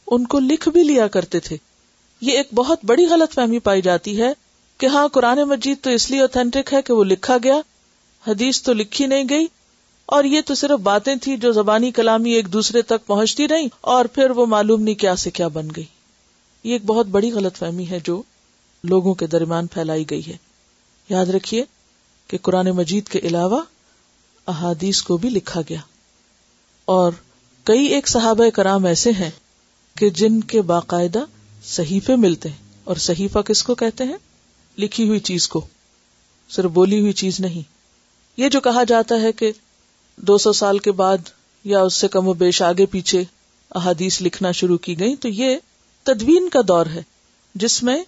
[0.06, 1.56] ان کو لکھ بھی لیا کرتے تھے۔
[2.20, 4.32] یہ ایک بہت بڑی غلط فہمی پائی جاتی ہے
[4.78, 7.60] کہ ہاں قرآن مجید تو اس لیے اوتھینٹک ہے کہ وہ لکھا گیا،
[8.28, 9.46] حدیث تو لکھی نہیں گئی،
[10.06, 14.04] اور یہ تو صرف باتیں تھی جو زبانی کلامی ایک دوسرے تک پہنچتی رہی اور
[14.04, 15.84] پھر وہ معلوم نہیں کیا سے کیا بن گئی۔
[16.64, 18.22] یہ ایک بہت بڑی غلط فہمی ہے جو
[18.84, 20.36] لوگوں کے درمیان پھیلائی گئی ہے۔
[21.08, 21.64] یاد رکھیے
[22.28, 23.62] کہ قرآن مجید کے علاوہ
[24.46, 25.80] احادیث کو بھی لکھا گیا۔
[26.84, 27.12] اور
[27.64, 29.30] کئی ایک صحابہ کرام ایسے ہیں
[29.96, 31.24] کہ جن کے باقاعدہ
[31.64, 34.16] صحیفے ملتے ہیں۔ اور صحیفہ کس کو کہتے ہیں؟
[34.78, 35.66] لکھی ہوئی چیز کو،
[36.48, 37.62] صرف بولی ہوئی چیز نہیں۔
[38.36, 39.52] یہ جو کہا جاتا ہے کہ
[40.16, 41.18] دو سو سال کے بعد
[41.64, 43.24] یا اس سے کم و بیش آگے پیچھے
[43.74, 45.56] احادیث لکھنا شروع کی گئی تو یہ
[46.02, 47.02] تدوین کا دور ہے،
[47.54, 48.04] جس میں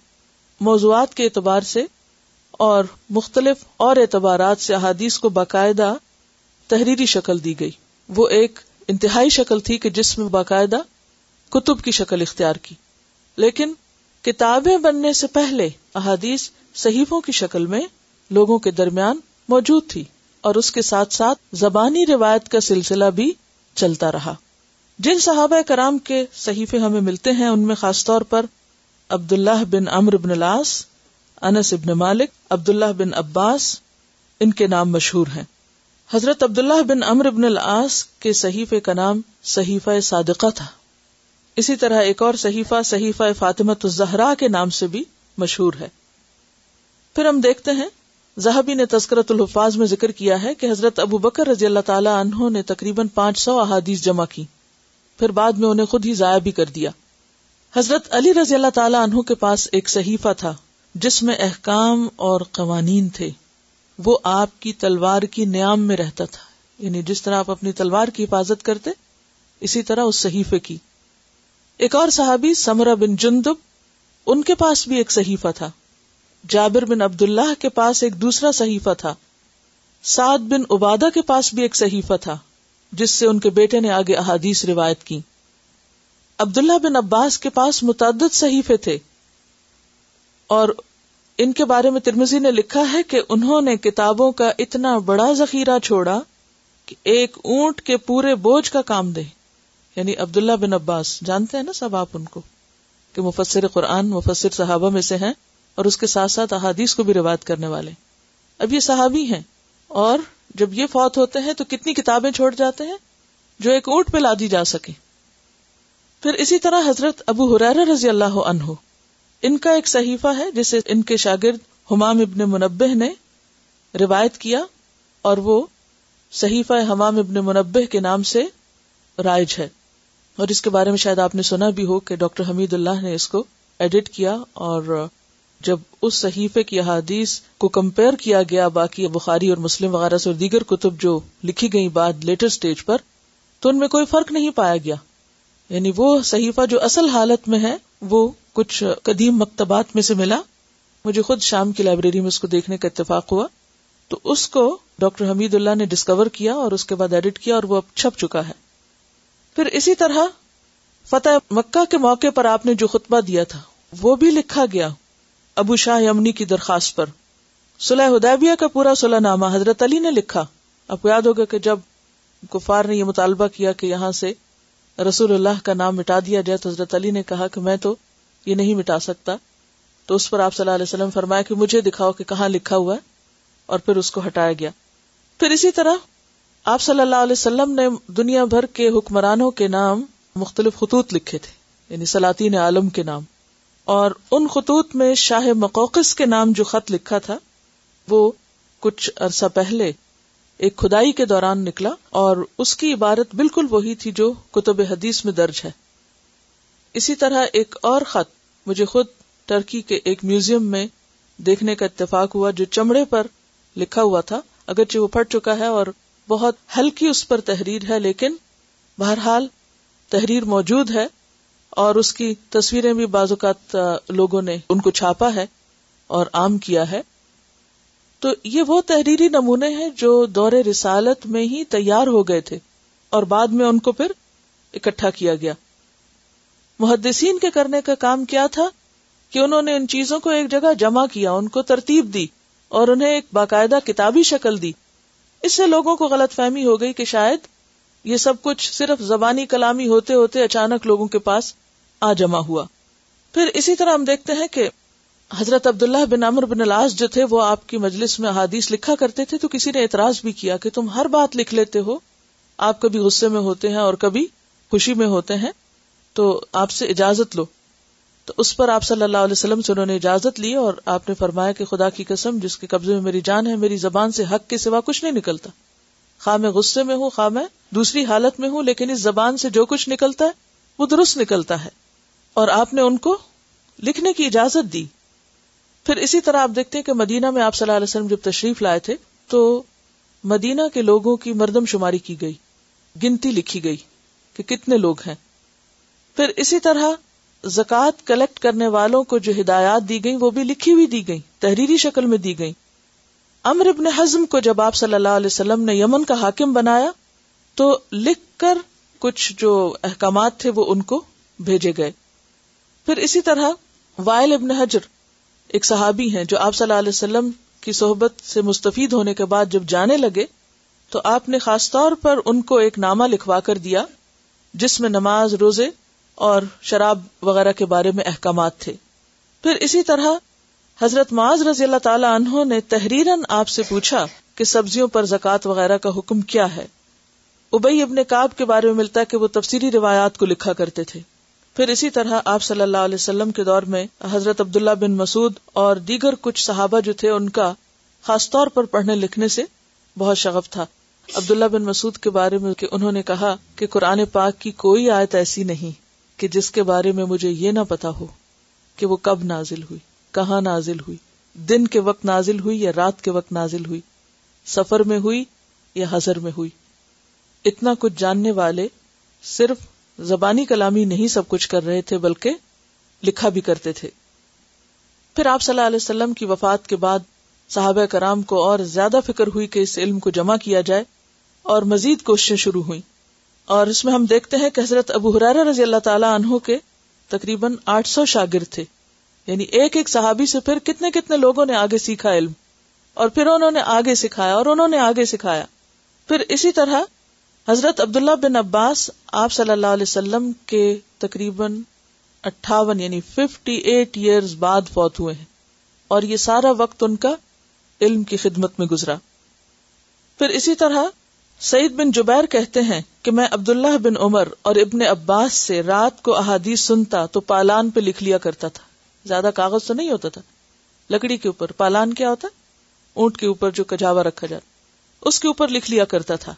[0.61, 1.85] موضوعات کے اعتبار سے
[2.51, 5.93] اور مختلف اور اعتبارات سے احادیث کو باقاعدہ
[6.67, 7.71] تحریری شکل دی گئی۔
[8.09, 10.81] وہ ایک انتہائی شکل تھی کہ جس میں باقاعدہ
[11.49, 12.75] کتب کی شکل اختیار کی۔
[13.37, 13.73] لیکن
[14.21, 17.81] کتابیں بننے سے پہلے احادیث صحیفوں کی شکل میں
[18.31, 20.03] لوگوں کے درمیان موجود تھی
[20.41, 23.33] اور اس کے ساتھ ساتھ زبانی روایت کا سلسلہ بھی
[23.75, 24.33] چلتا رہا۔
[24.99, 28.45] جن صحابہ کرام کے صحیفے ہمیں ملتے ہیں، ان میں خاص طور پر
[29.09, 30.85] عبد اللہ بن امر بن الاس
[31.41, 33.79] انس ابن مالک عبد اللہ بن عباس،
[34.39, 35.43] ان کے نام مشہور ہیں۔
[36.13, 40.65] حضرت عبداللہ بن امر بن العاص کے صحیفے کا نام صحیفہ صادقہ تھا۔
[41.55, 45.03] اسی طرح ایک اور صحیفہ صحیفہ فاطمت الزہرا کے نام سے بھی
[45.37, 45.87] مشہور ہے۔
[47.17, 47.87] پھر ہم دیکھتے ہیں
[48.37, 52.19] زہبی نے تذکرت الحفاظ میں ذکر کیا ہے کہ حضرت ابو بکر رضی اللہ تعالیٰ
[52.19, 54.45] عنہ نے تقریباً پانچ سو احادیث جمع کی۔
[55.19, 56.91] پھر بعد میں انہیں خود ہی ضائع بھی کر دیا۔
[57.75, 60.53] حضرت علی رضی اللہ تعالیٰ عنہ کے پاس ایک صحیفہ تھا،
[60.95, 63.29] جس میں احکام اور قوانین تھے۔
[64.05, 66.43] وہ آپ کی تلوار کی نیام میں رہتا تھا
[66.79, 68.89] یعنی جس طرح آپ اپنی تلوار کی حفاظت کرتے،
[69.59, 70.77] اسی طرح اس صحیفے کی۔
[71.77, 73.53] ایک اور صحابی، سمرہ بن جندب،
[74.25, 75.71] ان کے پاس بھی ایک صحیفہ تھا۔
[76.49, 79.15] جابر بن عبد اللہ کے پاس ایک دوسرا صحیفہ تھا۔
[80.03, 82.37] سعد بن عبادہ کے پاس بھی ایک صحیفہ تھا،
[82.91, 85.19] جس سے ان کے بیٹے نے آگے احادیث روایت کی۔
[86.37, 88.97] عبداللہ بن عباس کے پاس متعدد صحیفے تھے۔
[90.47, 90.69] اور
[91.37, 95.33] ان کے بارے میں ترمزی نے لکھا ہے کہ انہوں نے کتابوں کا اتنا بڑا
[95.33, 96.19] ذخیرہ چھوڑا
[96.85, 99.23] کہ ایک اونٹ کے پورے بوجھ کا کام دے۔
[99.95, 102.41] یعنی عبداللہ بن عباس، جانتے ہیں نا سب آپ ان کو
[103.13, 105.33] کہ مفسر قرآن، مفسر صحابہ میں سے ہیں۔
[105.77, 107.91] اور اس کے ساتھ ساتھ احادیث کو بھی روایت کرنے والے۔
[108.59, 109.41] اب یہ صحابی ہیں
[109.87, 110.19] اور
[110.55, 112.97] جب یہ فوت ہوتے ہیں تو کتنی کتابیں چھوڑ جاتے ہیں
[113.59, 114.93] جو ایک اونٹ پہ لادی جا سکے
[116.21, 118.71] پھر اسی طرح حضرت ابو حرار رضی اللہ عنہ،
[119.41, 121.57] ان کا ایک صحیفہ ہے جسے ان کے شاگرد
[121.91, 123.13] حمام ابن منبع نے
[123.99, 124.59] روایت کیا
[125.21, 125.65] اور وہ
[126.31, 128.43] صحیفہ حمام ابن منبع کے نام سے
[129.23, 129.69] رائج ہے۔
[130.35, 133.01] اور اس کے بارے میں شاید آپ نے سنا بھی ہو کہ ڈاکٹر حمید اللہ
[133.01, 133.43] نے اس کو
[133.79, 135.07] ایڈٹ کیا اور
[135.59, 140.29] جب اس صحیفے کی احادیث کو کمپیئر کیا گیا، باقی بخاری اور مسلم وغیرہ سے
[140.29, 142.97] اور دیگر کتب جو لکھی گئی بعد لیٹر سٹیج پر،
[143.59, 144.95] تو ان میں کوئی فرق نہیں پایا گیا۔
[145.69, 150.41] یعنی وہ صحیفہ جو اصل حالت میں ہے، وہ کچھ قدیم مکتبات میں سے ملا۔
[151.05, 153.47] مجھے خود شام کی لائبریری میں اس کو دیکھنے کا اتفاق ہوا۔
[154.07, 157.55] تو اس کو ڈاکٹر حمید اللہ نے ڈسکور کیا اور اس کے بعد ایڈٹ کیا
[157.55, 158.53] اور وہ اب چھپ چکا ہے۔
[159.55, 160.25] پھر اسی طرح
[161.09, 163.61] فتح مکہ کے موقع پر آپ نے جو خطبہ دیا تھا،
[164.01, 164.89] وہ بھی لکھا گیا۔
[165.57, 167.05] ابو شاہ یمنی کی درخواست پر۔
[167.79, 170.45] سلح ہدیبیہ کا پورا سلح نامہ حضرت علی نے لکھا۔
[170.87, 171.79] آپ کو یاد ہوگا کہ جب
[172.49, 174.33] کفار نے یہ مطالبہ کیا کہ یہاں سے
[175.09, 177.95] رسول اللہ کا نام مٹا دیا جائے تو حضرت علی نے کہا کہ میں تو
[178.45, 179.35] یہ نہیں مٹا سکتا۔
[180.05, 182.77] تو اس پر آپ صلی اللہ علیہ وسلم فرمایا کہ مجھے دکھاؤ کہ کہاں لکھا
[182.77, 182.99] ہوا ہے
[183.65, 184.69] اور پھر اس کو ہٹایا گیا۔
[185.39, 185.93] پھر اسی طرح
[186.63, 191.37] آپ صلی اللہ علیہ وسلم نے دنیا بھر کے حکمرانوں کے نام مختلف خطوط لکھے
[191.37, 191.51] تھے
[191.89, 193.21] یعنی سلاطین عالم کے نام۔
[193.87, 197.37] اور ان خطوط میں شاہ مقوقس کے نام جو خط لکھا تھا،
[198.07, 198.31] وہ
[198.79, 199.91] کچھ عرصہ پہلے
[200.57, 205.25] ایک کھدائی کے دوران نکلا اور اس کی عبارت بالکل وہی تھی جو کتب حدیث
[205.25, 205.71] میں درج ہے۔
[206.93, 208.29] اسی طرح ایک اور خط
[208.67, 209.05] مجھے خود
[209.45, 210.87] ٹرکی کے ایک میوزیم میں
[211.37, 213.27] دیکھنے کا اتفاق ہوا جو چمڑے پر
[213.77, 215.87] لکھا ہوا تھا، اگرچہ وہ پھٹ چکا ہے اور
[216.27, 218.35] بہت ہلکی اس پر تحریر ہے، لیکن
[218.99, 219.47] بہرحال
[220.09, 221.07] تحریر موجود ہے۔
[221.77, 223.77] اور اس کی تصویریں بھی بعض اوقات
[224.09, 225.45] لوگوں نے ان کو چھاپا ہے
[226.07, 227.01] اور عام کیا ہے۔
[228.19, 232.59] تو یہ وہ تحریری نمونے ہیں جو دور رسالت میں ہی تیار ہو گئے تھے
[233.09, 234.11] اور بعد میں ان کو پھر
[234.73, 235.53] اکٹھا کیا گیا۔
[236.79, 238.69] محدثین کے کرنے کا کام کیا تھا
[239.29, 242.27] کہ انہوں نے ان چیزوں کو ایک جگہ جمع کیا، ان کو ترتیب دی
[242.67, 244.71] اور انہیں ایک باقاعدہ کتابی شکل دی۔
[245.43, 247.39] اس سے لوگوں کو غلط فہمی ہو گئی کہ شاید
[248.03, 251.53] یہ سب کچھ صرف زبانی کلامی ہوتے ہوتے اچانک لوگوں کے پاس
[252.01, 252.65] آ جمع ہوا۔
[253.33, 254.69] پھر اسی طرح ہم دیکھتے ہیں کہ
[255.37, 258.95] حضرت عبداللہ بن امر بن الاس جو تھے، وہ آپ کی مجلس میں حادیث لکھا
[258.95, 261.97] کرتے تھے، تو کسی نے اعتراض بھی کیا کہ تم ہر بات لکھ لیتے ہو۔
[262.57, 264.27] آپ کبھی غصے میں ہوتے ہیں اور کبھی
[264.71, 265.51] خوشی میں ہوتے ہیں،
[266.13, 267.45] تو آپ سے اجازت لو۔
[268.25, 271.09] تو اس پر آپ صلی اللہ علیہ وسلم سے انہوں نے اجازت لی اور آپ
[271.09, 274.11] نے فرمایا کہ خدا کی قسم، جس کے قبضے میں میری جان ہے، میری زبان
[274.11, 275.49] سے حق کے سوا کچھ نہیں نکلتا۔
[276.23, 279.49] خواہ میں غصے میں ہوں، خواہ میں دوسری حالت میں ہوں، لیکن اس زبان سے
[279.49, 280.29] جو کچھ نکلتا ہے،
[280.79, 281.86] وہ درست نکلتا ہے۔
[282.37, 283.17] اور آپ نے ان کو
[283.83, 284.85] لکھنے کی اجازت دی۔
[285.85, 288.17] پھر اسی طرح آپ دیکھتے ہیں کہ مدینہ میں آپ صلی اللہ علیہ وسلم جب
[288.23, 288.95] تشریف لائے تھے
[289.27, 289.63] تو
[290.23, 292.33] مدینہ کے لوگوں کی مردم شماری کی گئی،
[293.03, 293.77] گنتی لکھی گئی
[294.33, 295.15] کہ کتنے لوگ ہیں۔
[296.17, 296.93] پھر اسی طرح
[297.43, 301.19] زکوٰۃ کلیکٹ کرنے والوں کو جو ہدایات دی گئی وہ بھی لکھی ہوئی دی گئی
[301.39, 302.53] تحریری شکل میں دی گئی
[303.43, 306.91] امر ابن حزم کو جب آپ صلی اللہ علیہ وسلم نے یمن کا حاکم بنایا
[307.55, 308.57] تو لکھ کر
[308.99, 311.03] کچھ جو احکامات تھے وہ ان کو
[311.39, 311.91] بھیجے گئے۔
[312.87, 313.49] پھر اسی طرح
[313.97, 314.79] وائل ابن حجر
[315.47, 317.29] ایک صحابی ہیں جو آپ صلی اللہ علیہ وسلم
[317.61, 320.25] کی صحبت سے مستفید ہونے کے بعد جب جانے لگے
[320.89, 323.83] تو آپ نے خاص طور پر ان کو ایک نامہ لکھوا کر دیا
[324.53, 325.69] جس میں نماز، روزے
[326.15, 328.73] اور شراب وغیرہ کے بارے میں احکامات تھے۔
[329.41, 330.07] پھر اسی طرح
[330.81, 335.45] حضرت معاذ رضی اللہ تعالی عنہ نے تحریرن آپ سے پوچھا کہ سبزیوں پر زکوٰۃ
[335.45, 336.67] وغیرہ کا حکم کیا ہے۔
[337.53, 340.83] ابئی ابن کاب کے بارے میں ملتا ہے کہ وہ تفصیلی روایات کو لکھا کرتے
[340.83, 340.99] تھے۔
[341.57, 345.33] پھر اسی طرح آپ صلی اللہ علیہ وسلم کے دور میں حضرت عبداللہ بن مسعود
[345.53, 347.53] اور دیگر کچھ صحابہ جو تھے ان کا
[348.03, 349.43] خاص طور پر پڑھنے لکھنے سے
[349.97, 350.65] بہت شغف تھا۔
[351.13, 354.89] عبداللہ بن مسعود کے بارے میں کہ انہوں نے کہا کہ قرآن پاک کی کوئی
[354.89, 355.71] آیت ایسی نہیں
[356.19, 358.07] کہ جس کے بارے میں مجھے یہ نہ پتا ہو
[358.75, 359.79] کہ وہ کب نازل ہوئی،
[360.11, 360.97] کہاں نازل ہوئی،
[361.33, 363.81] دن کے وقت نازل ہوئی یا رات کے وقت نازل ہوئی،
[364.45, 365.23] سفر میں ہوئی
[365.75, 366.49] یا حضر میں ہوئی۔
[367.45, 368.67] اتنا کچھ جاننے والے
[369.23, 369.57] صرف
[369.99, 372.29] زبانی کلامی نہیں سب کچھ کر رہے تھے بلکہ
[373.03, 373.89] لکھا بھی کرتے تھے۔
[375.15, 376.99] پھر آپ صلی اللہ علیہ وسلم کی وفات کے بعد
[377.49, 380.83] صحابہ کرام کو اور زیادہ فکر ہوئی کہ اس علم کو جمع کیا جائے
[381.43, 382.81] اور مزید کوششیں شروع ہوئی
[383.45, 386.57] اور اس میں ہم دیکھتے ہیں کہ حضرت ابو حرارہ رضی اللہ تعالیٰ عنہ کے
[387.07, 388.63] تقریباً آٹھ سو شاگرد تھے۔
[389.27, 392.31] یعنی ایک ایک صحابی سے پھر کتنے کتنے لوگوں نے آگے سیکھا علم۔
[392.93, 395.45] اور پھر انہوں نے آگے سکھایا اور انہوں نے آگے سکھایا۔
[396.07, 396.81] پھر اسی طرح
[397.49, 401.59] حضرت عبداللہ بن عباس آپ صلی اللہ علیہ وسلم کے تقریباً
[402.23, 405.25] اٹھاون یعنی ففٹی ایٹ ایئرز بعد فوت ہوئے ہیں
[405.87, 407.15] اور یہ سارا وقت ان کا
[407.81, 408.95] علم کی خدمت میں گزرا۔
[410.17, 410.83] پھر اسی طرح
[411.39, 416.03] سعید بن جبیر کہتے ہیں کہ میں عبداللہ بن عمر اور ابن عباس سے رات
[416.03, 418.63] کو احادیث سنتا تو پالان پہ لکھ لیا کرتا تھا۔
[419.05, 420.21] زیادہ کاغذ تو نہیں ہوتا تھا۔
[420.89, 422.27] لکڑی کے اوپر۔ پالان کیا ہوتا
[422.93, 424.45] اونٹ کے اوپر جو کجاوا رکھا جاتا
[425.01, 426.33] اس کے اوپر لکھ لیا کرتا تھا۔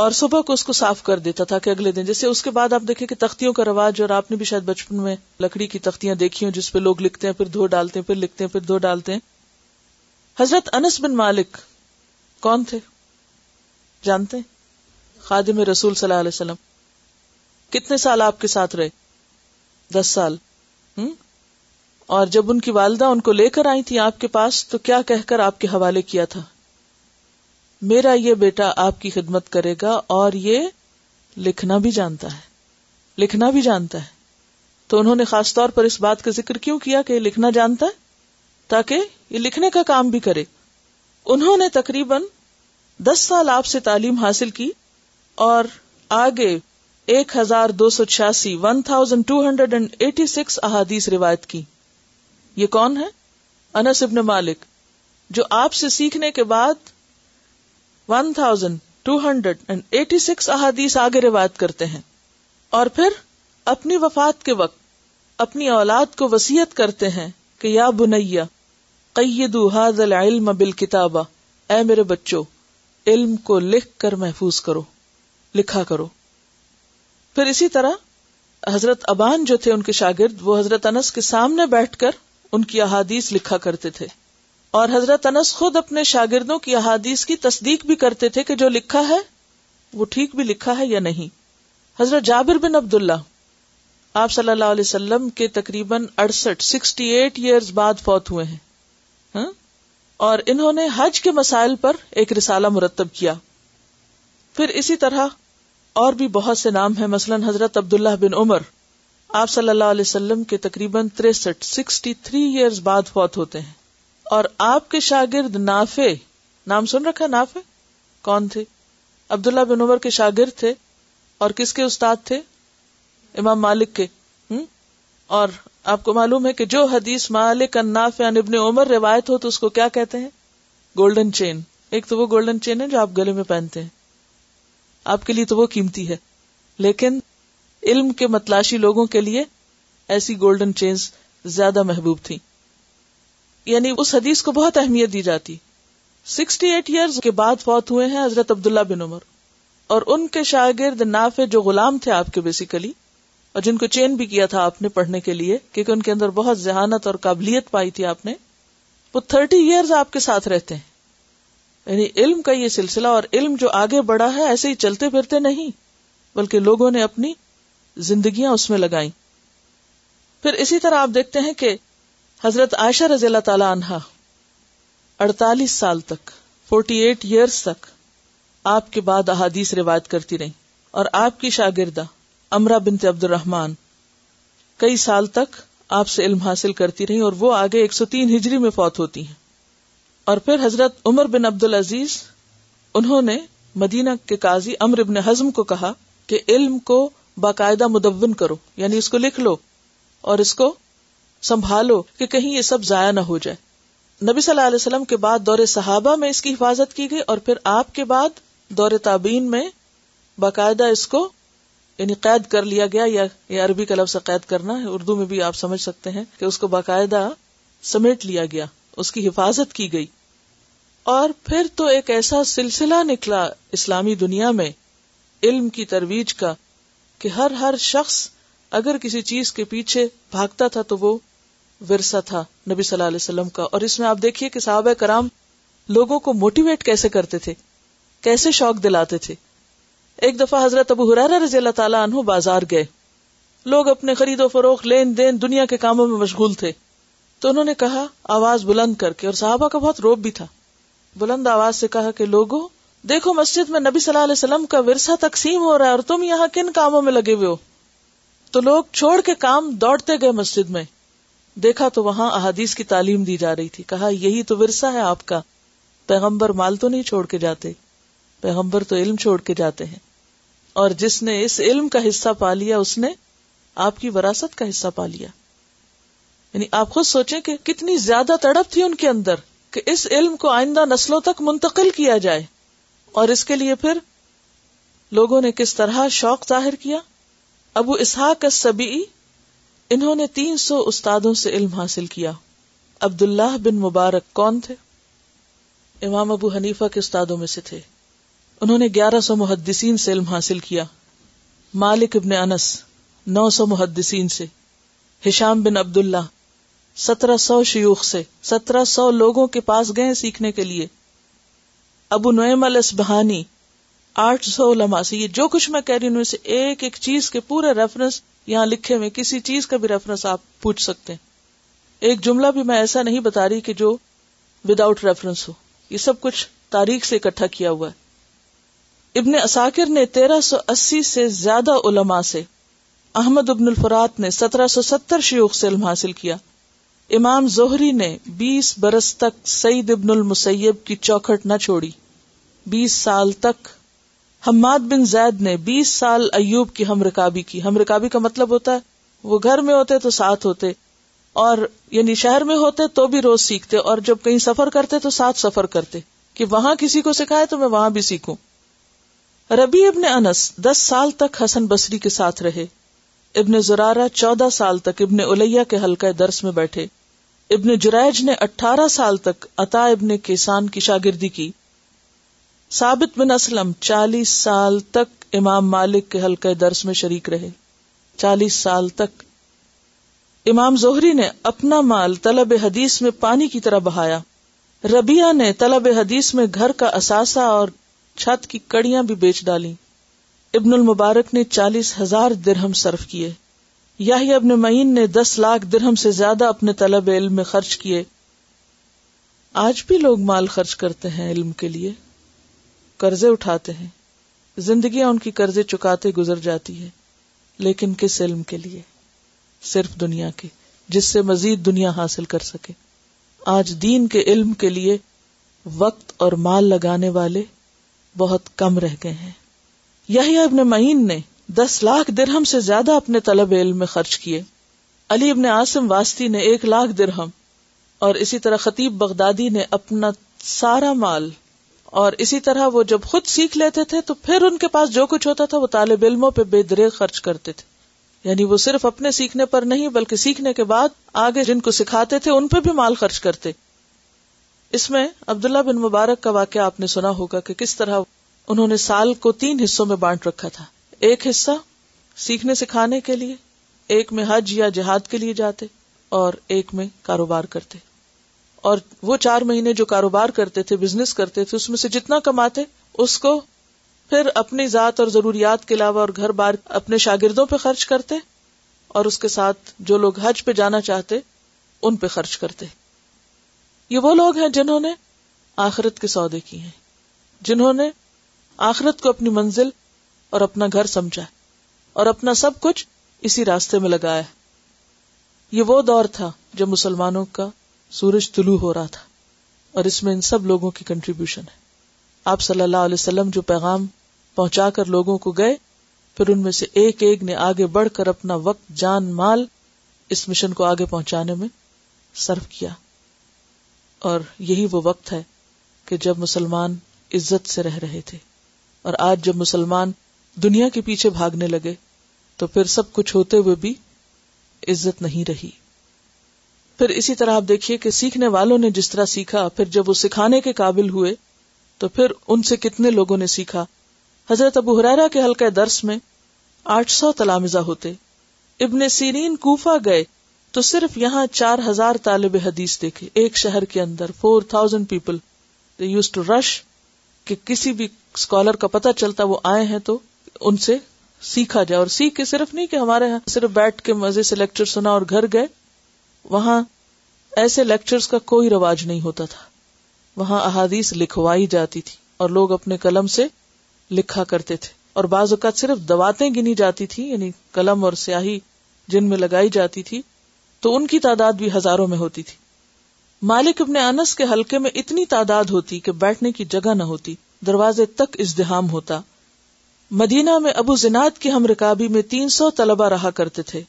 [0.00, 2.50] اور صبح کو اس کو صاف کر دیتا تھا کہ اگلے دن، جیسے اس کے
[2.50, 5.66] بعد آپ دیکھیں کہ تختیوں کا رواج اور آپ نے بھی شاید بچپن میں لکڑی
[5.66, 8.44] کی تختیاں دیکھی ہوں جس پہ لوگ لکھتے ہیں، پھر دھو ڈالتے ہیں، پھر لکھتے
[8.44, 9.20] ہیں، پھر دھو ڈالتے ہیں۔
[10.40, 11.56] حضرت انس بن مالک
[12.40, 12.78] کون تھے؟
[14.02, 14.44] جانتے ہیں؟
[15.20, 16.54] خادم رسول صلی اللہ علیہ وسلم۔
[17.70, 18.88] کتنے سال آپ کے ساتھ رہے؟
[19.94, 20.36] دس سال۔
[22.06, 24.78] اور جب ان کی والدہ ان کو لے کر آئی تھی آپ کے پاس، تو
[24.78, 26.42] کیا کہہ کر آپ کے حوالے کیا تھا؟
[27.82, 30.68] میرا یہ بیٹا آپ کی خدمت کرے گا اور یہ
[31.36, 32.40] لکھنا بھی جانتا ہے،
[33.18, 34.06] لکھنا بھی جانتا ہے۔
[34.86, 37.50] تو انہوں نے خاص طور پر اس بات کا ذکر کیوں کیا کہ یہ لکھنا
[37.50, 37.90] جانتا ہے؟
[38.68, 40.44] تاکہ یہ لکھنے کا کام بھی کرے۔
[41.26, 42.22] انہوں نے تقریباً
[42.98, 44.70] دس سال آپ سے تعلیم حاصل کی
[45.34, 45.64] اور
[46.08, 46.58] آگے
[47.06, 51.62] ایک ہزار دو سو چھیاسی، one thousand two hundred and eighty six احادیث روایت کی۔
[52.56, 53.06] یہ کون ہے؟
[53.74, 54.64] انس ابن مالک،
[55.30, 56.89] جو آپ سے سیکھنے کے بعد
[58.10, 62.00] one thousand two hundred and eighty six احادیث آگے روایت کرتے ہیں۔
[62.70, 63.08] اور پھر
[63.64, 64.78] اپنی وفات کے وقت
[65.38, 68.44] اپنی اولاد کو وسیعت کرتے ہیں کہ یا بنیا
[69.12, 71.22] قیدو هذا العلم بالکتابہ،
[71.70, 72.44] اے میرے بچوں،
[73.06, 74.82] علم کو لکھ کر محفوظ کرو،
[75.54, 76.06] لکھا کرو۔
[77.34, 77.90] پھر اسی طرح
[78.68, 82.10] حضرت ابان جو تھے ان کے شاگرد، وہ حضرت انس کے سامنے بیٹھ کر
[82.52, 84.06] ان کی احادیث لکھا کرتے تھے۔
[84.70, 88.68] اور حضرت انس خود اپنے شاگردوں کی احادیث کی تصدیق بھی کرتے تھے کہ جو
[88.68, 89.18] لکھا ہے،
[89.94, 91.40] وہ ٹھیک بھی لکھا ہے یا نہیں۔
[92.02, 93.12] حضرت جابر بن عبد اللہ
[94.14, 98.56] آپ صلی اللہ علیہ وسلم کے تقریباً اڑسٹھ سکسٹی ایٹ ایئرز بعد فوت ہوئے ہیں۔
[99.34, 99.52] ہاں؟
[100.16, 103.34] اور انہوں نے حج کے مسائل پر ایک رسالہ مرتب کیا۔
[104.54, 105.26] پھر اسی طرح
[105.92, 108.58] اور بھی بہت سے نام ہیں، مثلا حضرت عبداللہ بن عمر،
[109.28, 113.79] آپ صلی اللہ علیہ وسلم کے تقریباً تریسٹھ سکسٹی تھری ایئرز بعد فوت ہوتے ہیں۔
[114.30, 116.14] اور آپ کے شاگرد نافے
[116.66, 117.60] نام سن رکھا نافے
[118.22, 118.64] کون تھے؟
[119.28, 120.74] عبداللہ بن عمر کے شاگرد تھے
[121.38, 122.40] اور کس کے استاد تھے؟
[123.34, 124.06] امام مالک کے
[125.26, 125.48] اور
[125.84, 129.48] آپ کو معلوم ہے کہ جو حدیث مالک اناف یعنی ابن عمر روایت ہو تو
[129.48, 130.28] اس کو کیا کہتے ہیں؟
[130.98, 133.88] گولڈن چین ایک تو وہ گولڈن چین ہے جو آپ گلے میں پہنتے ہیں۔
[135.04, 136.16] آپ کے لیے تو وہ قیمتی ہے۔
[136.78, 137.20] لیکن
[137.82, 139.44] علم کے متلاشی لوگوں کے لیے
[140.08, 141.10] ایسی گولڈن چینز
[141.44, 142.38] زیادہ محبوب تھی
[143.64, 145.56] یعنی اس حدیث کو بہت اہمیت دی جاتی۔
[146.26, 149.18] سکسٹی ایٹ ایئرز کے بعد فوت ہوئے ہیں حضرت عبداللہ بن عمر۔
[149.86, 152.92] اور ان کے شاگرد نافع جو غلام تھے آپ کے بیسیکلی
[153.52, 156.12] اور جن کو چین بھی کیا تھا آپ نے پڑھنے کے لیے، کیونکہ ان کے
[156.12, 158.34] اندر بہت ذہانت اور قابلیت پائی تھی آپ نے،
[159.14, 160.90] وہ تھرٹی ایئرز آپ کے ساتھ رہتے ہیں۔
[161.86, 165.38] یعنی علم کا یہ سلسلہ اور علم جو آگے بڑھا ہے، ایسے ہی چلتے پھرتے
[165.38, 165.70] نہیں،
[166.34, 167.32] بلکہ لوگوں نے اپنی
[167.96, 169.10] زندگیاں اس میں لگائی
[170.42, 171.76] پھر اسی طرح آپ دیکھتے ہیں کہ
[172.44, 173.98] حضرت عائشہ رضی اللہ تعالی عنہا،
[175.18, 176.30] اڑتالیس سال تک
[176.68, 177.86] فورٹی ایٹ ایئرس تک
[178.64, 180.50] آپ کے بعد احادیث روایت کرتی رہی
[180.90, 182.04] اور آپ کی شاگردہ
[182.50, 183.74] امرا بنت عبد الرحمان
[184.76, 185.56] کئی سال تک
[185.88, 188.98] آپ سے علم حاصل کرتی رہی اور وہ آگے ایک سو تین ہجری میں فوت
[188.98, 189.34] ہوتی ہیں۔
[190.24, 192.22] اور پھر حضرت عمر بن عبد العزیز
[192.94, 193.38] انہوں نے
[193.74, 195.92] مدینہ کے قاضی امر بن حزم کو کہا
[196.26, 199.56] کہ علم کو باقاعدہ مدون کرو یعنی اس کو لکھ لو
[200.20, 200.74] اور اس کو
[201.42, 203.56] سنبھالو کہ کہیں یہ سب ضائع نہ ہو جائے۔
[204.32, 207.20] نبی صلی اللہ علیہ وسلم کے بعد دور صحابہ میں اس کی حفاظت کی گئی
[207.26, 208.28] اور پھر آپ کے بعد
[208.68, 209.70] دور تعبین میں
[210.38, 211.28] باقاعدہ اس کو
[211.98, 215.26] یعنی قید کر لیا گیا یا یہ عربی کا لفظ قید کرنا ہے۔ اردو میں
[215.26, 217.28] بھی آپ سمجھ سکتے ہیں کہ اس کو باقاعدہ
[217.82, 220.06] سمیٹ لیا گیا، اس کی حفاظت کی گئی۔
[221.02, 224.70] اور پھر تو ایک ایسا سلسلہ نکلا اسلامی دنیا میں
[225.42, 226.54] علم کی ترویج کا
[227.18, 228.28] کہ ہر ہر شخص
[228.70, 231.18] اگر کسی چیز کے پیچھے بھاگتا تھا تو وہ
[231.88, 234.92] ورثہ تھا نبی صلی اللہ علیہ وسلم کا۔ اور اس میں آپ دیکھیے کہ صحابہ
[234.92, 235.28] کرام
[235.88, 237.54] لوگوں کو موٹیویٹ کیسے کرتے تھے؟
[238.20, 239.34] کیسے شوق دلاتے تھے؟
[240.16, 242.84] ایک دفعہ حضرت ابو حرارہ رضی اللہ تعالیٰ عنہ بازار گئے۔
[243.64, 246.72] لوگ اپنے خرید و فروخت، لین دین، دنیا کے کاموں میں مشغول تھے۔
[247.38, 250.46] تو انہوں نے کہا، آواز بلند کر کے، اور صحابہ کا بہت روب بھی تھا۔
[251.16, 252.68] بلند آواز سے کہا کہ لوگوں،
[253.02, 255.98] دیکھو مسجد میں نبی صلی اللہ علیہ وسلم کا ورثہ تقسیم ہو رہا ہے اور
[255.98, 257.56] تم یہاں کن کاموں میں لگے ہوئے ہو؟
[258.50, 260.84] تو لوگ چھوڑ کے کام دوڑتے گئے مسجد میں۔
[261.62, 265.00] دیکھا تو وہاں احادیث کی تعلیم دی جا رہی تھی۔ کہا، یہی تو ورثہ ہے
[265.00, 265.40] آپ کا۔
[266.06, 267.72] پیغمبر مال تو نہیں چھوڑ کے جاتے،
[268.40, 269.98] پیغمبر تو علم چھوڑ کے جاتے ہیں۔
[270.72, 273.08] اور جس نے اس علم کا حصہ پا لیا، اس نے
[273.74, 275.28] آپ کی وراثت کا حصہ پا لیا۔
[276.54, 279.34] یعنی آپ خود سوچیں کہ کتنی زیادہ تڑپ تھی ان کے اندر
[279.70, 282.42] کہ اس علم کو آئندہ نسلوں تک منتقل کیا جائے۔
[283.12, 283.98] اور اس کے لیے پھر
[285.12, 286.98] لوگوں نے کس طرح شوق ظاہر کیا؟
[287.74, 289.02] ابو اسحاق سبی
[289.90, 292.32] انہوں نے تین سو استادوں سے علم حاصل کیا۔
[293.00, 294.74] عبداللہ بن مبارک کون تھے؟
[296.02, 297.80] امام ابو حنیفہ کے استادوں میں سے تھے۔
[298.60, 300.84] انہوں نے گیارہ سو محدثین سے علم حاصل کیا۔
[301.74, 302.82] مالک ابن انس،
[303.26, 304.46] نو سو محدثین سے۔
[305.28, 306.26] ہشام بن عبد اللہ
[306.96, 310.86] سترہ سو شیوخ سے۔ سترہ سو لوگوں کے پاس گئے سیکھنے کے لیے۔
[312.10, 313.42] ابو نعیم الاسبہانی،
[314.14, 317.40] آٹھ سو علماء سے۔ یہ جو کچھ میں کہہ رہی ہوں ایک ایک چیز کے
[317.40, 321.30] پورے ریفرنس یہاں لکھے ہوئے کسی چیز کا بھی ریفرنس آپ پوچھ سکتے ہیں۔
[322.00, 323.96] ایک جملہ بھی میں ایسا نہیں بتا رہی کہ جو
[324.68, 325.52] وداؤٹ ریفرنس ہو۔
[325.90, 327.92] یہ سب کچھ تاریخ سے اکٹھا کیا ہوا ہے۔
[329.18, 332.42] ابن اساکر نے تیرہ سو اسی سے زیادہ علماء سے،
[333.14, 336.36] احمد ابن الفرات نے سترہ سو ستر شیوخ سے علم حاصل کیا۔
[337.10, 341.90] امام زہری نے بیس برس تک سعید ابن المسیب کی چوکھٹ نہ چھوڑی۔
[342.66, 343.68] بیس سال تک
[344.48, 348.50] حماد بن زید نے بیس سال ایوب کی ہم رکابی کی۔ ہم رکابی کا مطلب
[348.50, 348.78] ہوتا ہے،
[349.22, 350.72] وہ گھر میں ہوتے تو ساتھ ہوتے،
[351.32, 351.58] اور
[351.90, 355.38] یعنی شہر میں ہوتے تو بھی روز سیکھتے، اور جب کہیں سفر کرتے تو ساتھ
[355.38, 355.98] سفر کرتے۔
[356.34, 358.34] کہ وہاں کسی کو سکھائے تو میں وہاں بھی سیکھوں۔
[359.50, 362.66] ربی ابن انس دس سال تک حسن بصری کے ساتھ رہے۔
[363.34, 366.86] ابن زرارہ چودہ سال تک، ابن الیہ کے حلقہ درس میں بیٹھے۔
[367.50, 371.50] ابن جریج نے اٹھارہ سال تک عطا ابن کسان کی شاگردی کی۔
[372.72, 377.48] ثابت بن اسلم چالیس سال تک امام مالک کے حلقہ درس میں شریک رہے۔
[378.16, 379.22] چالیس سال تک۔
[380.46, 384.18] امام زہری نے اپنا مال طلب حدیث میں پانی کی طرح بہایا۔
[384.84, 387.68] ربیہ نے طلب حدیث میں گھر کا اثاثہ اور
[388.16, 389.74] چھت کی کڑیاں بھی بیچ ڈالی۔
[390.54, 393.32] ابن المبارک نے چالیس ہزار درہم صرف کیے۔
[393.98, 398.04] یاہی ابن معین نے دس لاکھ درہم سے زیادہ اپنے طلب علم میں خرچ کیے۔
[399.52, 401.92] آج بھی لوگ مال خرچ کرتے ہیں علم کے لیے۔
[403.00, 403.86] قرضے اٹھاتے ہیں۔
[404.58, 406.88] زندگیاں ان کی قرضے چکاتے گزر جاتی ہے
[407.58, 408.82] لیکن کس علم کے لیے؟
[409.62, 410.48] صرف دنیا کے،
[410.88, 412.72] جس سے مزید دنیا حاصل کر سکے۔
[413.46, 414.98] آج دین کے علم کے لیے
[415.78, 417.42] وقت اور مال لگانے والے
[418.18, 419.30] بہت کم رہ گئے ہیں۔
[420.08, 424.42] یہی ابن معین نے دس لاکھ درہم سے زیادہ اپنے طلب علم میں خرچ کیے۔
[425.08, 427.28] علی ابن عاصم واسطی نے ایک لاکھ درہم
[427.98, 430.10] اور اسی طرح خطیب بغدادی نے اپنا
[430.44, 431.30] سارا مال
[431.90, 435.06] اور اسی طرح وہ جب خود سیکھ لیتے تھے تو پھر ان کے پاس جو
[435.06, 437.70] کچھ ہوتا تھا وہ طالب علموں پہ بے درے خرچ کرتے تھے۔
[438.28, 442.18] یعنی وہ صرف اپنے سیکھنے پر نہیں بلکہ سیکھنے کے بعد آگے جن کو سکھاتے
[442.18, 443.50] تھے ان پہ بھی مال خرچ کرتے۔
[444.72, 448.00] اس میں عبداللہ بن مبارک کا واقعہ آپ نے سنا ہوگا کہ کس طرح
[448.48, 450.64] انہوں نے سال کو تین حصوں میں بانٹ رکھا تھا۔
[450.98, 451.50] ایک حصہ
[452.16, 453.34] سیکھنے سکھانے کے لیے،
[453.88, 455.66] ایک میں حج یا جہاد کے لیے جاتے
[456.08, 457.78] اور ایک میں کاروبار کرتے۔
[458.60, 462.18] اور وہ چار مہینے جو کاروبار کرتے تھے بزنس کرتے تھے، اس میں سے جتنا
[462.18, 462.62] کماتے،
[462.94, 463.40] اس کو
[464.08, 468.14] پھر اپنی ذات اور ضروریات کے علاوہ اور گھر بار اپنے شاگردوں پہ خرچ کرتے
[468.88, 471.18] اور اس کے ساتھ جو لوگ حج پہ جانا چاہتے،
[471.82, 472.66] ان پہ خرچ کرتے۔
[473.88, 474.94] یہ وہ لوگ ہیں جنہوں نے
[475.56, 476.70] آخرت کے سودے کی ہیں،
[477.40, 477.90] جنہوں نے
[478.56, 479.68] آخرت کو اپنی منزل
[480.30, 481.24] اور اپنا گھر سمجھا
[481.92, 482.86] اور اپنا سب کچھ
[483.20, 484.22] اسی راستے میں لگایا
[485.50, 487.48] یہ وہ دور تھا جب مسلمانوں کا
[487.90, 489.00] سورج طلوع ہو رہا تھا
[489.72, 491.58] اور اس میں ان سب لوگوں کی کنٹریبیوشن ہے۔
[492.24, 493.86] آپ صلی اللہ علیہ وسلم جو پیغام
[494.34, 495.56] پہنچا کر لوگوں کو گئے،
[496.16, 499.46] پھر ان میں سے ایک ایک نے آگے بڑھ کر اپنا وقت، جان، مال
[500.08, 501.48] اس مشن کو آگے پہنچانے میں
[502.14, 502.70] صرف کیا۔
[503.98, 505.22] اور یہی وہ وقت ہے
[505.84, 506.76] کہ جب مسلمان
[507.14, 508.18] عزت سے رہ رہے تھے
[508.82, 509.92] اور آج جب مسلمان
[510.42, 511.74] دنیا کے پیچھے بھاگنے لگے،
[512.36, 513.74] تو پھر سب کچھ ہوتے ہوئے بھی
[514.68, 515.50] عزت نہیں رہی۔
[516.80, 519.94] پھر اسی طرح آپ دیکھیے کہ سیکھنے والوں نے جس طرح سیکھا، پھر جب وہ
[519.94, 521.14] سکھانے کے قابل ہوئے،
[521.78, 523.64] تو پھر ان سے کتنے لوگوں نے سیکھا؟
[524.30, 525.98] حضرت ابو حرارا کے حلقہ درس میں
[526.64, 527.92] آٹھ سو تلامزہ ہوتے۔
[528.60, 530.04] ابن سیرین کوفا گئے،
[530.50, 535.16] تو صرف یہاں چار ہزار طالب حدیث دیکھے۔ ایک شہر کے اندر four thousand people
[535.78, 536.62] use to rush
[537.24, 539.98] کہ کسی بھی اسکالر کا پتہ چلتا وہ آئے ہیں تو
[540.40, 540.76] ان سے
[541.20, 544.36] سیکھا جائے۔ اور سیکھ کے صرف نہیں کہ ہمارے یہاں صرف بیٹھ کے مزے سے
[544.36, 545.59] لیکچر سنا اور گھر گئے۔
[546.24, 546.62] وہاں
[547.36, 549.42] ایسے لیکچرز کا کوئی رواج نہیں ہوتا تھا۔
[550.16, 553.26] وہاں احادیث لکھوائی جاتی تھی اور لوگ اپنے قلم سے
[553.90, 558.38] لکھا کرتے تھے۔ اور بعض اوقات صرف دواتیں گنی جاتی تھی یعنی قلم اور سیاہی
[558.88, 560.02] جن میں لگائی جاتی تھی،
[560.60, 562.36] تو ان کی تعداد بھی ہزاروں میں ہوتی تھی۔
[563.22, 567.14] مالک ابن انس کے حلقے میں اتنی تعداد ہوتی کہ بیٹھنے کی جگہ نہ ہوتی،
[567.46, 569.00] دروازے تک ازدحام ہوتا۔
[569.90, 573.62] مدینہ میں ابو زناد کی ہم رکابی میں تین سو طلبہ رہا کرتے تھے۔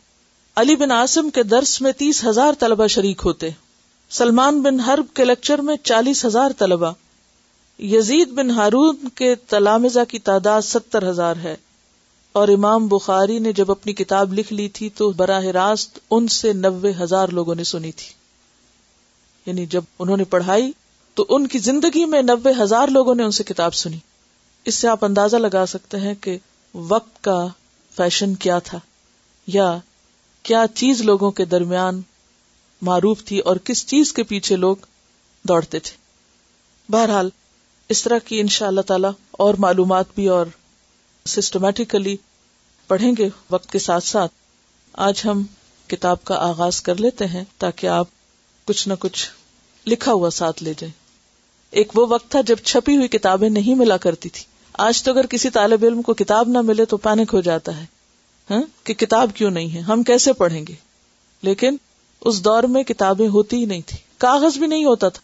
[0.56, 3.49] علی بن آسم کے درس میں تیس ہزار طلبہ شریک ہوتے۔
[4.10, 6.91] سلمان بن حرب کے لیکچر میں چالیس ہزار طلبہ۔
[7.82, 11.56] یزید بن ہارون کے تلامزہ کی تعداد ستر ہزار ہے۔
[12.32, 16.54] اور امام بخاری نے جب اپنی کتاب لکھ لی تھی تو براہ راست ان سے
[16.54, 18.14] نوے ہزار لوگوں نے سنی تھی۔
[19.45, 20.72] یعنی جب انہوں نے پڑھائی
[21.14, 23.97] تو ان کی زندگی میں نوے ہزار لوگوں نے ان سے کتاب سنی۔
[24.66, 26.38] اس سے آپ اندازہ لگا سکتے ہیں کہ
[26.74, 27.47] وقت کا
[27.95, 28.80] فیشن کیا تھا۔
[29.47, 29.78] یا
[30.44, 32.02] کیا چیز لوگوں کے درمیان
[32.82, 34.76] معروف تھی اور کس چیز کے پیچھے لوگ
[35.44, 35.98] دوڑتے تھے؟
[36.92, 37.30] بہرحال،
[37.89, 40.46] اس طرح کی ان شاء اللہ تعالی اور معلومات بھی اور
[41.26, 42.18] سسٹمیٹیکلی
[42.88, 44.32] پڑھیں گے وقت کے ساتھ ساتھ۔
[44.94, 45.44] آج ہم
[45.88, 48.08] کتاب کا آغاز کر لیتے ہیں تاکہ آپ
[48.66, 49.30] کچھ نہ کچھ
[49.88, 50.94] لکھا ہوا ساتھ لے جائیں۔
[51.72, 55.26] ایک وہ وقت تھا جب چھپی ہوئی کتابیں نہیں ملا کرتی تھی۔ آج تو اگر
[55.26, 57.86] کسی طالب علم کو کتاب نہ ملے تو پینک ہو جاتا ہے۔
[58.52, 60.74] ہاں، کہ کتاب کیوں نہیں ہے؟ ہم کیسے پڑھیں گے؟
[61.41, 61.78] لیکن
[62.22, 65.22] اس دور میں کتابیں ہوتی ہی نہیں تھی۔ کاغذ بھی نہیں ہوتا تھا۔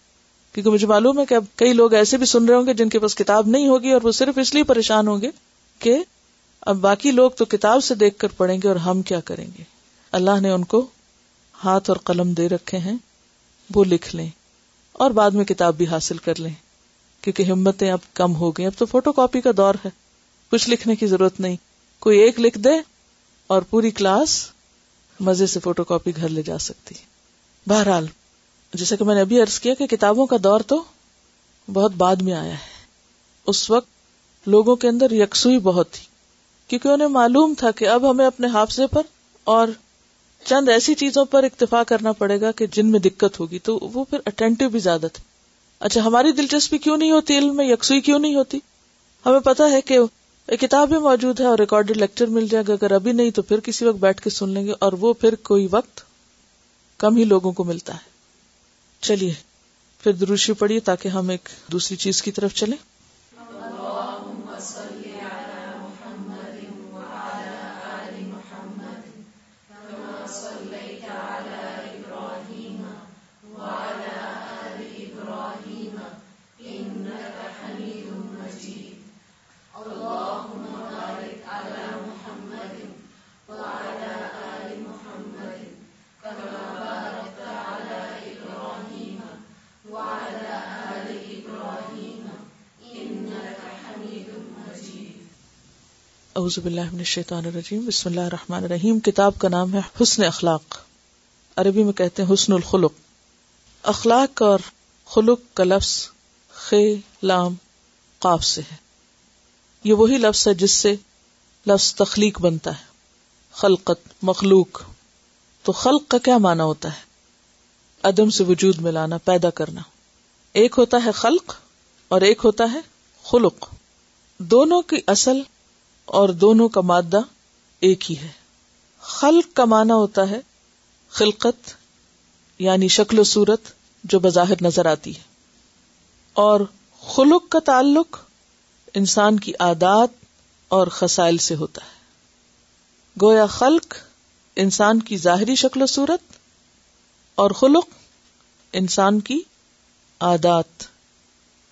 [0.54, 2.90] کیونکہ مجھے معلوم ہے کہ اب کئی لوگ ایسے بھی سن رہے ہوں گے جن
[2.90, 5.30] کے پاس کتاب نہیں ہوگی اور وہ صرف اس لیے پریشان ہوں گے
[5.80, 5.98] کہ
[6.62, 9.64] اب باقی لوگ تو کتاب سے دیکھ کر پڑھیں گے اور ہم کیا کریں گے؟
[10.12, 10.88] اللہ نے ان کو
[11.64, 12.96] ہاتھ اور قلم دے رکھے ہیں،
[13.76, 14.30] وہ لکھ لیں
[14.94, 16.54] اور بعد میں کتاب بھی حاصل کر لیں۔
[17.22, 19.90] کیونکہ ہمتیں اب کم ہو گئی اب تو فوٹو کاپی کا دور ہے۔
[20.52, 21.56] کچھ لکھنے کی ضرورت نہیں۔
[22.00, 22.97] کوئی ایک لکھ دے
[23.48, 24.48] اور پوری کلاس
[25.20, 26.96] مزے سے فوٹو کاپی گھر لے جا سکتی۔
[27.68, 28.06] بہرحال،
[28.74, 30.84] جیسا کہ میں نے ابھی ارض کیا کہ کتابوں کا دور تو
[31.74, 32.86] بہت بعد میں آیا ہے۔
[33.48, 33.88] اس وقت
[34.48, 36.06] لوگوں کے اندر یکسوئی بہت تھی،
[36.68, 39.02] کیونکہ انہیں معلوم تھا کہ اب ہمیں اپنے حافظے پر
[39.44, 39.68] اور
[40.46, 44.04] چند ایسی چیزوں پر اکتفا کرنا پڑے گا کہ جن میں دقت ہوگی، تو وہ
[44.04, 45.24] پھر اٹینٹو بھی زیادہ تھے۔
[45.80, 48.60] اچھا ہماری دلچسپی کیوں نہیں ہوتی؟ علم میں یکسوئی کیوں نہیں ہوتی؟
[49.26, 50.00] ہمیں پتا ہے کہ
[50.48, 53.42] ایک کتاب بھی موجود ہے اور ریکارڈیڈ لیکچر مل جائے گا۔ اگر ابھی نہیں تو
[53.42, 56.02] پھر کسی وقت بیٹھ کے سن لیں گے اور وہ پھر کوئی وقت
[56.98, 58.10] کم ہی لوگوں کو ملتا ہے۔
[59.02, 59.34] چلیے،
[60.04, 62.78] پھر دروشی پڑیے تاکہ ہم ایک دوسری چیز کی طرف چلیں۔
[96.48, 100.78] اعوذ باللہ من الشیطان الرجیم، بسم اللہ الرحمن الرحیم، کتاب کا نام ہے حسن اخلاق۔
[101.56, 102.94] عربی میں کہتے ہیں حسن الخلق۔
[103.84, 104.60] اخلاق اور
[105.06, 106.08] خلق کا لفظ
[106.54, 106.74] خ،
[107.24, 107.56] لام،
[108.20, 108.76] قاف سے ہے۔
[109.84, 110.96] یہ وہی لفظ ہے جس سے
[111.68, 112.84] لفظ تخلیق بنتا ہے۔
[113.52, 114.82] خلقت، مخلوق۔
[115.64, 117.02] تو خلق کا کیا معنی ہوتا ہے؟
[118.04, 119.82] عدم سے وجود میں لانا پیدا کرنا۔
[120.54, 121.56] ایک ہوتا ہے خلق
[122.08, 122.80] اور ایک ہوتا ہے
[123.24, 123.66] خلق۔
[124.38, 125.42] دونوں کی اصل
[126.08, 127.20] اور دونوں کا مادہ
[127.80, 128.30] ایک ہی ہے۔
[129.02, 130.40] خلق کا معنی ہوتا ہے
[131.10, 131.74] خلقت
[132.60, 133.62] یعنی شکل و صورت
[134.04, 135.22] جو بظاہر نظر آتی ہے۔
[136.34, 136.60] اور
[137.02, 138.18] خلق کا تعلق
[138.94, 140.10] انسان کی عادات
[140.68, 141.98] اور خسائل سے ہوتا ہے۔
[143.22, 143.94] گویا خلق
[144.56, 146.34] انسان کی ظاہری شکل و صورت
[147.36, 147.88] اور خلق
[148.74, 149.40] انسان کی
[150.20, 150.84] عادات۔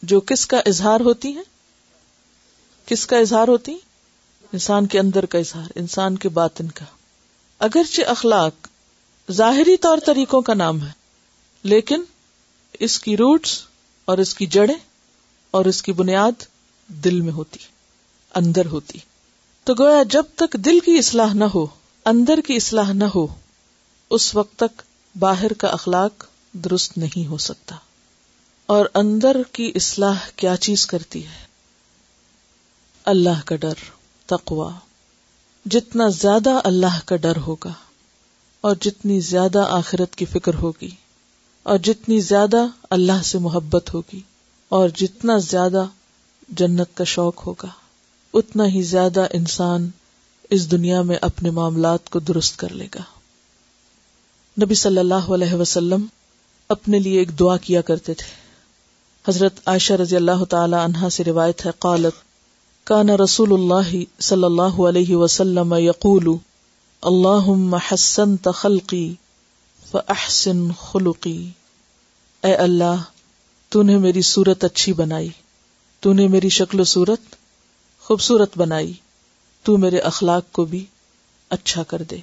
[0.04, 1.42] جو کس کا اظہار ہوتی ہے
[2.86, 3.76] کس کا اظہار ہوتی
[4.56, 6.86] انسان کے اندر کا اظہار، انسان کے باطن کا۔
[7.60, 8.68] اگرچہ اخلاق
[9.32, 10.92] ظاہری طور طریقوں کا نام ہے،
[11.64, 12.04] لیکن
[12.80, 13.64] اس کی روٹس
[14.06, 14.76] اور اس کی جڑیں
[15.52, 16.32] اور اس کی بنیاد
[16.88, 17.60] دل میں ہوتی،
[18.36, 19.00] اندر ہوتی۔
[19.64, 21.66] تو گویا جب تک دل کی اصلاح نہ ہو،
[22.06, 23.28] اندر کی اصلاح نہ ہو،
[24.10, 24.82] اس وقت تک
[25.20, 27.76] باہر کا اخلاق درست نہیں ہو سکتا۔
[28.66, 31.46] اور اندر کی اصلاح کیا چیز کرتی ہے؟
[33.06, 33.95] اللہ کا ڈر۔
[34.28, 34.72] تقوا
[35.66, 37.74] جتنا زیادہ اللہ کا ڈر ہوگا
[38.62, 40.90] اور جتنی زیادہ آخرت کی فکر ہوگی
[41.64, 44.22] اور جتنی زیادہ اللہ سے محبت ہوگی
[44.70, 45.86] اور جتنا زیادہ
[46.50, 47.68] جنت کا شوق ہوگا،
[48.34, 49.90] اتنا ہی زیادہ انسان
[50.50, 53.02] اس دنیا میں اپنے معاملات کو درست کر لے گا۔
[54.64, 56.06] نبی صلی اللہ علیہ وسلم
[56.70, 58.32] اپنے لیے ایک دعا کیا کرتے تھے۔
[59.28, 62.25] حضرت عائشہ رضی اللہ تعالی عنہا سے روایت ہے، قالت
[62.88, 66.36] کان رسول اللہ صلی اللہ علیہ وسلم یقول
[67.02, 69.16] اللہم حسنت خلقی
[69.92, 71.50] فاحسن خلقی
[72.44, 72.96] اے اللہ،
[73.70, 75.30] تو نے میری صورت اچھی بنائی،
[76.00, 77.20] تو نے میری شکل و صورت
[78.02, 78.94] خوبصورت بنائی،
[79.64, 80.86] تو میرے اخلاق کو بھی
[81.50, 82.18] اچھا کر دے۔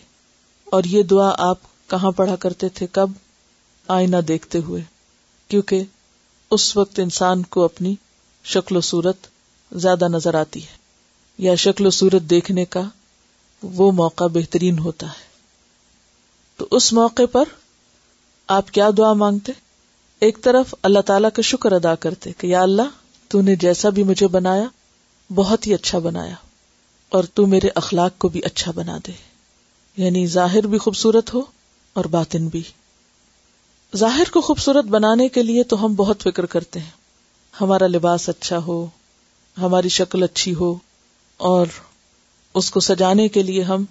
[0.65, 3.11] اور یہ دعا آپ کہاں پڑھا کرتے تھے؟ کب؟
[3.89, 4.83] آئینہ دیکھتے ہوئے،
[5.49, 5.83] کیونکہ
[6.51, 7.95] اس وقت انسان کو اپنی
[8.45, 9.32] شکل و صورت
[9.73, 10.77] زیادہ نظر آتی ہے
[11.39, 12.81] یا شکل و صورت دیکھنے کا
[13.63, 15.33] وہ موقع بہترین ہوتا ہے۔
[16.57, 17.45] تو اس موقع پر
[18.47, 19.53] آپ کیا دعا مانگتے؟
[20.21, 22.83] ایک طرف اللہ تعالی کا شکر ادا کرتے کہ یا اللہ،
[23.29, 24.65] تو نے جیسا بھی مجھے بنایا،
[25.35, 26.35] بہت ہی اچھا بنایا،
[27.09, 29.13] اور تو میرے اخلاق کو بھی اچھا بنا دے۔
[29.97, 31.43] یعنی ظاہر بھی خوبصورت ہو
[31.93, 32.63] اور باطن بھی۔
[33.97, 36.91] ظاہر کو خوبصورت بنانے کے لیے تو ہم بہت فکر کرتے ہیں۔
[37.61, 38.87] ہمارا لباس اچھا ہو
[39.59, 40.75] ہماری شکل اچھی ہو
[41.37, 41.67] اور
[42.55, 43.85] اس کو سجانے کے لیے ہم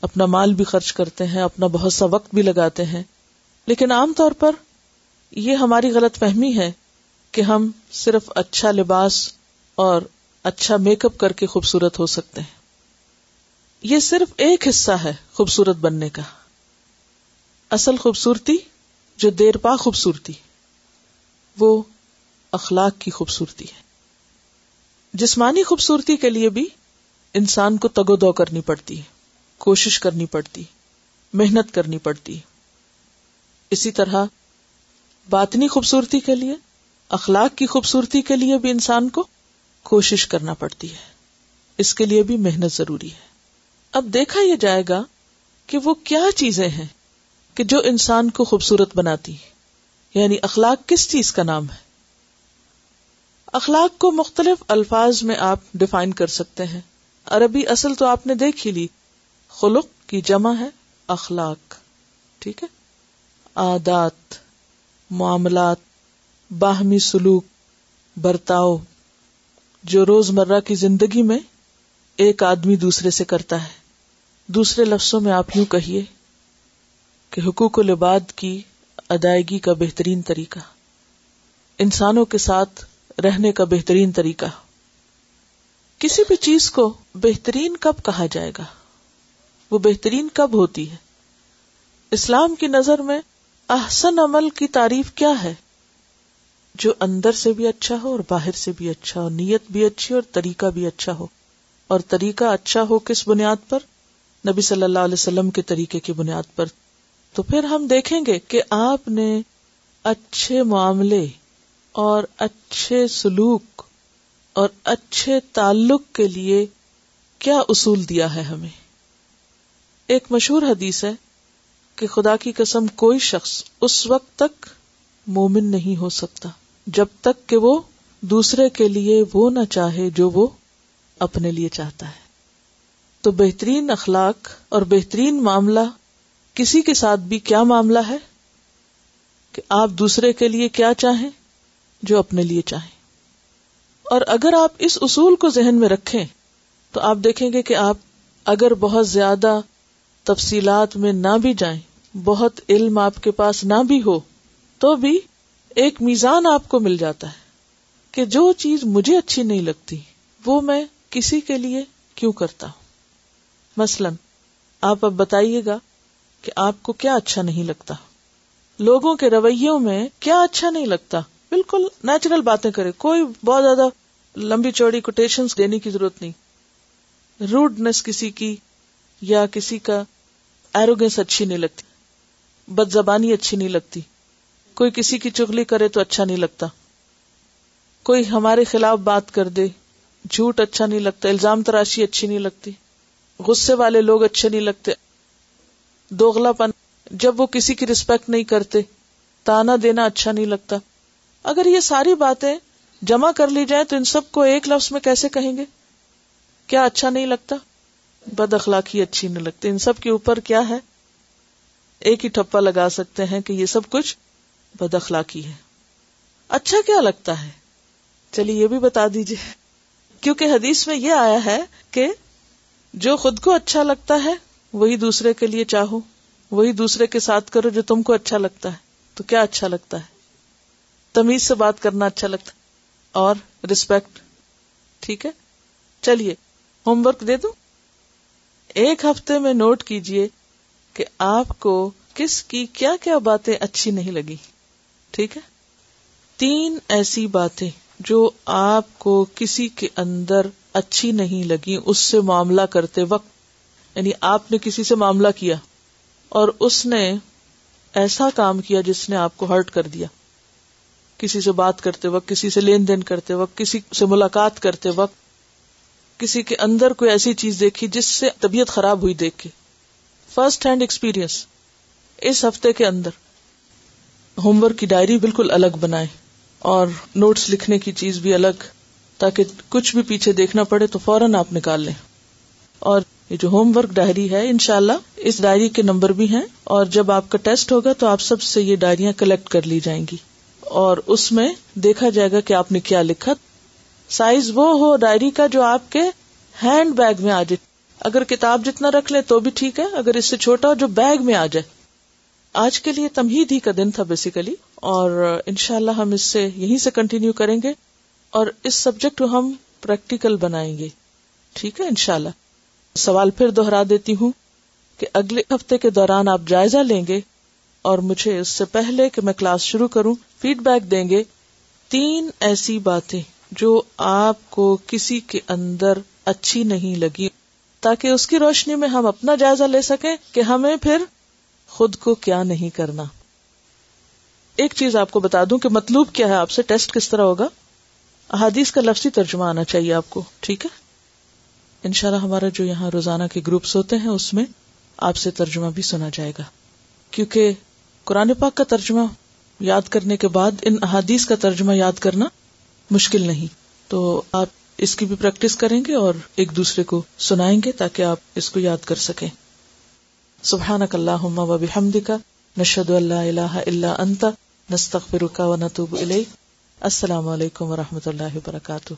[0.00, 3.02] اپنا مال بھی خرچ کرتے ہیں، اپنا بہت سا وقت بھی لگاتے ہیں۔
[3.66, 4.50] لیکن عام طور پر
[5.30, 6.72] یہ ہماری غلط فہمی ہے
[7.32, 9.32] کہ ہم صرف اچھا لباس
[9.74, 10.02] اور
[10.42, 12.64] اچھا میک اپ کر کے خوبصورت ہو سکتے ہیں۔
[13.82, 16.22] یہ صرف ایک حصہ ہے خوبصورت بننے کا۔
[17.70, 18.56] اصل خوبصورتی،
[19.16, 20.32] جو دیر پا خوبصورتی،
[21.58, 21.82] وہ
[22.52, 23.83] اخلاق کی خوبصورتی ہے۔
[25.14, 26.68] جسمانی خوبصورتی کے لیے بھی
[27.34, 29.02] انسان کو تگو دو کرنی پڑتی ہے
[29.58, 30.62] کوشش کرنی پڑتی،
[31.32, 32.38] محنت کرنی پڑتی۔
[33.70, 34.24] اسی طرح
[35.30, 36.54] باطنی خوبصورتی کے لیے،
[37.08, 39.26] اخلاق کی خوبصورتی کے لیے بھی انسان کو
[39.82, 41.14] کوشش کرنا پڑتی ہے۔
[41.78, 43.28] اس کے لیے بھی محنت ضروری ہے۔
[43.92, 45.04] اب دیکھا یہ جائے گا
[45.66, 46.86] کہ وہ کیا چیزیں ہیں
[47.54, 49.36] کہ جو انسان کو خوبصورت بناتی
[50.14, 51.83] یعنی اخلاق کس چیز کا نام ہے؟
[53.54, 56.80] اخلاق کو مختلف الفاظ میں آپ ڈیفائن کر سکتے ہیں۔
[57.26, 58.86] عربی اصل تو آپ نے دیکھ ہی لی۔
[59.48, 60.68] خلق کی جمع ہے
[61.06, 61.74] اخلاق۔
[62.38, 62.68] ٹھیک ہے؟
[63.54, 64.34] عادات،
[65.10, 65.76] معاملات،
[66.58, 67.44] باہمی سلوک،
[68.16, 68.76] برتاؤ،
[69.82, 71.38] جو روز مرہ کی زندگی میں
[72.16, 73.72] ایک آدمی دوسرے سے کرتا ہے۔
[74.46, 76.04] دوسرے لفظوں میں آپ یوں کہیے
[77.30, 78.62] کہ حقوق و لباد کی
[79.08, 80.58] ادائیگی کا بہترین طریقہ۔
[81.78, 82.84] انسانوں کے ساتھ
[83.22, 84.44] رہنے کا بہترین طریقہ۔
[85.98, 88.64] کسی بھی چیز کو بہترین کب کہا جائے گا؟
[89.70, 90.96] وہ بہترین کب ہوتی ہے؟
[92.10, 93.20] اسلام کی نظر میں
[93.68, 95.54] احسن عمل کی تعریف کیا ہے؟
[96.74, 100.14] جو اندر سے بھی اچھا ہو اور باہر سے بھی اچھا ہو، نیت بھی اچھی
[100.14, 101.26] اور طریقہ بھی اچھا ہو۔
[101.88, 103.78] اور طریقہ اچھا ہو کس بنیاد پر؟
[104.48, 106.66] نبی صلی اللہ علیہ وسلم کے طریقے کی بنیاد پر۔
[107.32, 109.42] تو پھر ہم دیکھیں گے کہ آپ نے
[110.02, 111.26] اچھے معاملے
[111.94, 113.82] اور اچھے سلوک
[114.52, 116.66] اور اچھے تعلق کے لیے
[117.38, 118.68] کیا اصول دیا ہے ہمیں؟
[120.06, 121.12] ایک مشہور حدیث ہے
[121.96, 124.66] کہ خدا کی قسم کوئی شخص اس وقت تک
[125.26, 126.48] مومن نہیں ہو سکتا،
[126.86, 127.80] جب تک کہ وہ
[128.20, 130.46] دوسرے کے لیے وہ نہ چاہے جو وہ
[131.18, 132.24] اپنے لیے چاہتا ہے۔
[133.20, 135.80] تو بہترین اخلاق اور بہترین معاملہ
[136.54, 138.18] کسی کے ساتھ بھی کیا معاملہ ہے؟
[139.52, 141.30] کہ آپ دوسرے کے لیے کیا چاہیں؟
[142.04, 142.94] جو اپنے لیے چاہیں۔
[144.02, 146.24] اور اگر آپ اس اصول کو ذہن میں رکھیں،
[146.92, 147.96] تو آپ دیکھیں گے کہ آپ
[148.44, 149.60] اگر بہت زیادہ
[150.24, 151.80] تفصیلات میں نہ بھی جائیں،
[152.24, 154.20] بہت علم آپ کے پاس نہ بھی ہو،
[154.78, 155.18] تو بھی
[155.68, 157.44] ایک میزان آپ کو مل جاتا ہے
[158.12, 159.98] کہ جو چیز مجھے اچھی نہیں لگتی،
[160.44, 161.82] وہ میں کسی کے لیے
[162.14, 162.84] کیوں کرتا ہوں۔
[163.76, 164.14] مثلاً،
[164.80, 165.78] آپ اب بتائیے گا
[166.42, 167.94] کہ آپ کو کیا اچھا نہیں لگتا۔
[168.78, 171.20] لوگوں کے رویوں میں کیا اچھا نہیں لگتا؟
[171.50, 173.88] بالکل نیچرل باتیں کرے۔ کوئی بہت زیادہ
[174.36, 176.32] لمبی چوڑی کوٹیشن دینے کی ضرورت نہیں۔
[177.52, 178.56] روڈنس کسی کی
[179.20, 180.02] یا کسی کا
[180.74, 181.82] ایروگینس اچھی نہیں لگتی۔
[182.68, 184.00] بد زبانی اچھی نہیں لگتی۔
[184.74, 186.66] کوئی کسی کی چگلی کرے تو اچھا نہیں لگتا۔
[188.02, 189.66] کوئی ہمارے خلاف بات کر دے،
[190.30, 192.70] جھوٹ اچھا نہیں لگتا، الزام تراشی اچھی نہیں لگتی۔
[193.38, 194.92] غصے والے لوگ اچھے نہیں لگتے۔
[196.10, 196.70] دوغلا پن
[197.10, 198.78] جب وہ کسی کی رسپیکٹ نہیں کرتے،
[199.42, 200.76] تانا دینا اچھا نہیں لگتا۔
[201.44, 202.56] اگر یہ ساری باتیں
[203.02, 205.64] جمع کر لی جائیں تو ان سب کو ایک لفظ میں کیسے کہیں گے؟
[206.66, 207.56] کیا اچھا نہیں لگتا؟
[208.26, 210.78] بد اخلاقی اچھی نہیں لگتی۔ ان سب کے اوپر کیا ہے؟
[211.98, 214.16] ایک ہی ٹھپا لگا سکتے ہیں کہ یہ سب کچھ
[214.80, 215.52] بد اخلاقی ہے۔
[216.48, 217.50] اچھا کیا لگتا ہے؟
[218.32, 219.52] چلیے یہ بھی بتا دیجیے
[220.20, 222.12] کیونکہ حدیث میں یہ آیا ہے کہ
[222.94, 224.34] جو خود کو اچھا لگتا ہے،
[224.72, 226.00] وہی دوسرے کے لیے چاہو،
[226.50, 228.76] وہی دوسرے کے ساتھ کرو جو تم کو اچھا لگتا ہے۔
[229.14, 230.13] تو کیا اچھا لگتا ہے؟
[231.14, 232.50] تمیز سے بات کرنا اچھا لگتا
[233.12, 233.34] اور
[233.72, 234.18] رسپیکٹ
[235.00, 235.30] ٹھیک ہے؟
[236.00, 236.34] چلیے
[236.86, 237.52] ہوم ورک دے دوں؟
[238.68, 240.28] ایک ہفتے میں نوٹ کیجیے
[240.94, 244.36] کہ آپ کو کس کی کیا کیا باتیں اچھی نہیں لگی
[245.10, 245.42] ٹھیک ہے؟
[246.36, 252.62] تین ایسی باتیں جو آپ کو کسی کے اندر اچھی نہیں لگی اس سے معاملہ
[252.62, 253.28] کرتے وقت۔
[253.96, 255.56] یعنی آپ نے کسی سے معاملہ کیا
[256.28, 257.14] اور اس نے
[257.94, 260.06] ایسا کام کیا جس نے آپ کو ہرٹ کر دیا۔
[261.18, 264.88] کسی سے بات کرتے وقت، کسی سے لین دین کرتے وقت، کسی سے ملاقات کرتے
[264.88, 265.14] وقت،
[266.18, 269.48] کسی کے اندر کوئی ایسی چیز دیکھی جس سے طبیعت خراب ہوئی دیکھ کے۔
[270.34, 271.46] فرسٹ ہینڈ ایکسپیرئنس
[272.18, 273.10] اس ہفتے کے اندر۔
[274.38, 276.06] ہوم ورک کی ڈائری بالکل الگ بنائے
[276.58, 278.62] اور نوٹس لکھنے کی چیز بھی الگ،
[279.18, 281.94] تاکہ کچھ بھی پیچھے دیکھنا پڑے تو فوراً آپ نکال لیں۔
[282.78, 283.00] اور
[283.30, 287.10] یہ جو ہوم ورک ڈائری ہے، انشاءاللہ اس ڈائری کے نمبر بھی ہیں اور جب
[287.10, 290.16] آپ کا ٹیسٹ ہوگا تو آپ سب سے یہ ڈائریاں کلیکٹ کر لی جائیں گی۔
[290.68, 293.32] اور اس میں دیکھا جائے گا کہ آپ نے کیا لکھا۔
[294.08, 296.00] سائز وہ ہو ڈائری کا جو آپ کے
[296.62, 297.56] ہینڈ بیگ میں آ جائے۔
[298.00, 300.86] اگر کتاب جتنا رکھ لے تو بھی ٹھیک ہے، اگر اس سے چھوٹا ہو جو
[300.86, 301.62] بیگ میں آ جائے۔
[302.52, 306.78] آج کے لیے تمہید ہی کا دن تھا بیسیکلی اور انشاءاللہ ہم اس سے یہیں
[306.78, 307.72] سے کنٹینیو کریں گے۔
[308.30, 310.88] اور اس سبجیکٹ کو ہم پریکٹیکل بنائیں گے۔
[311.52, 312.28] ٹھیک ہے، انشاءاللہ۔
[312.94, 314.32] سوال پھر دوہرا دیتی ہوں
[314.98, 317.20] کہ اگلے ہفتے کے دوران آپ جائزہ لیں گے
[317.84, 321.22] اور مجھے اس سے پہلے کہ میں کلاس شروع کروں فیڈ بیک دیں گے
[321.90, 323.22] تین ایسی باتیں
[323.52, 327.28] جو آپ کو کسی کے اندر اچھی نہیں لگی،
[327.82, 331.04] تاکہ اس کی روشنی میں ہم اپنا جائزہ لے سکیں کہ ہمیں پھر
[331.68, 333.04] خود کو کیا نہیں کرنا۔
[334.56, 337.22] ایک چیز آپ کو بتا دوں کہ مطلوب کیا ہے، آپ سے ٹیسٹ کس طرح
[337.22, 337.48] ہوگا؟
[338.30, 340.70] احادیث کا لفظی ترجمہ آنا چاہیے آپ کو، ٹھیک ہے؟
[341.84, 344.44] انشاءاللہ ہمارا جو یہاں روزانہ کے گروپس ہوتے ہیں، اس میں
[344.96, 346.44] آپ سے ترجمہ بھی سنا جائے گا،
[347.10, 347.52] کیونکہ
[348.04, 349.00] قرآن پاک کا ترجمہ
[349.60, 352.24] یاد کرنے کے بعد ان احادیث کا ترجمہ یاد کرنا
[352.90, 353.54] مشکل نہیں۔
[353.88, 354.46] تو آپ
[354.78, 358.50] اس کی بھی پریکٹس کریں گے اور ایک دوسرے کو سنائیں گے تاکہ آپ اس
[358.50, 359.28] کو یاد کر سکیں۔
[360.42, 362.10] سبحانک اللہم و بحمدک،
[362.58, 364.24] نشہد اللہ الہ الا انت،
[364.72, 366.28] نستغفرک و نتوب الیک۔
[366.80, 368.94] السلام علیکم و رحمۃ اللہ وبرکاتہ۔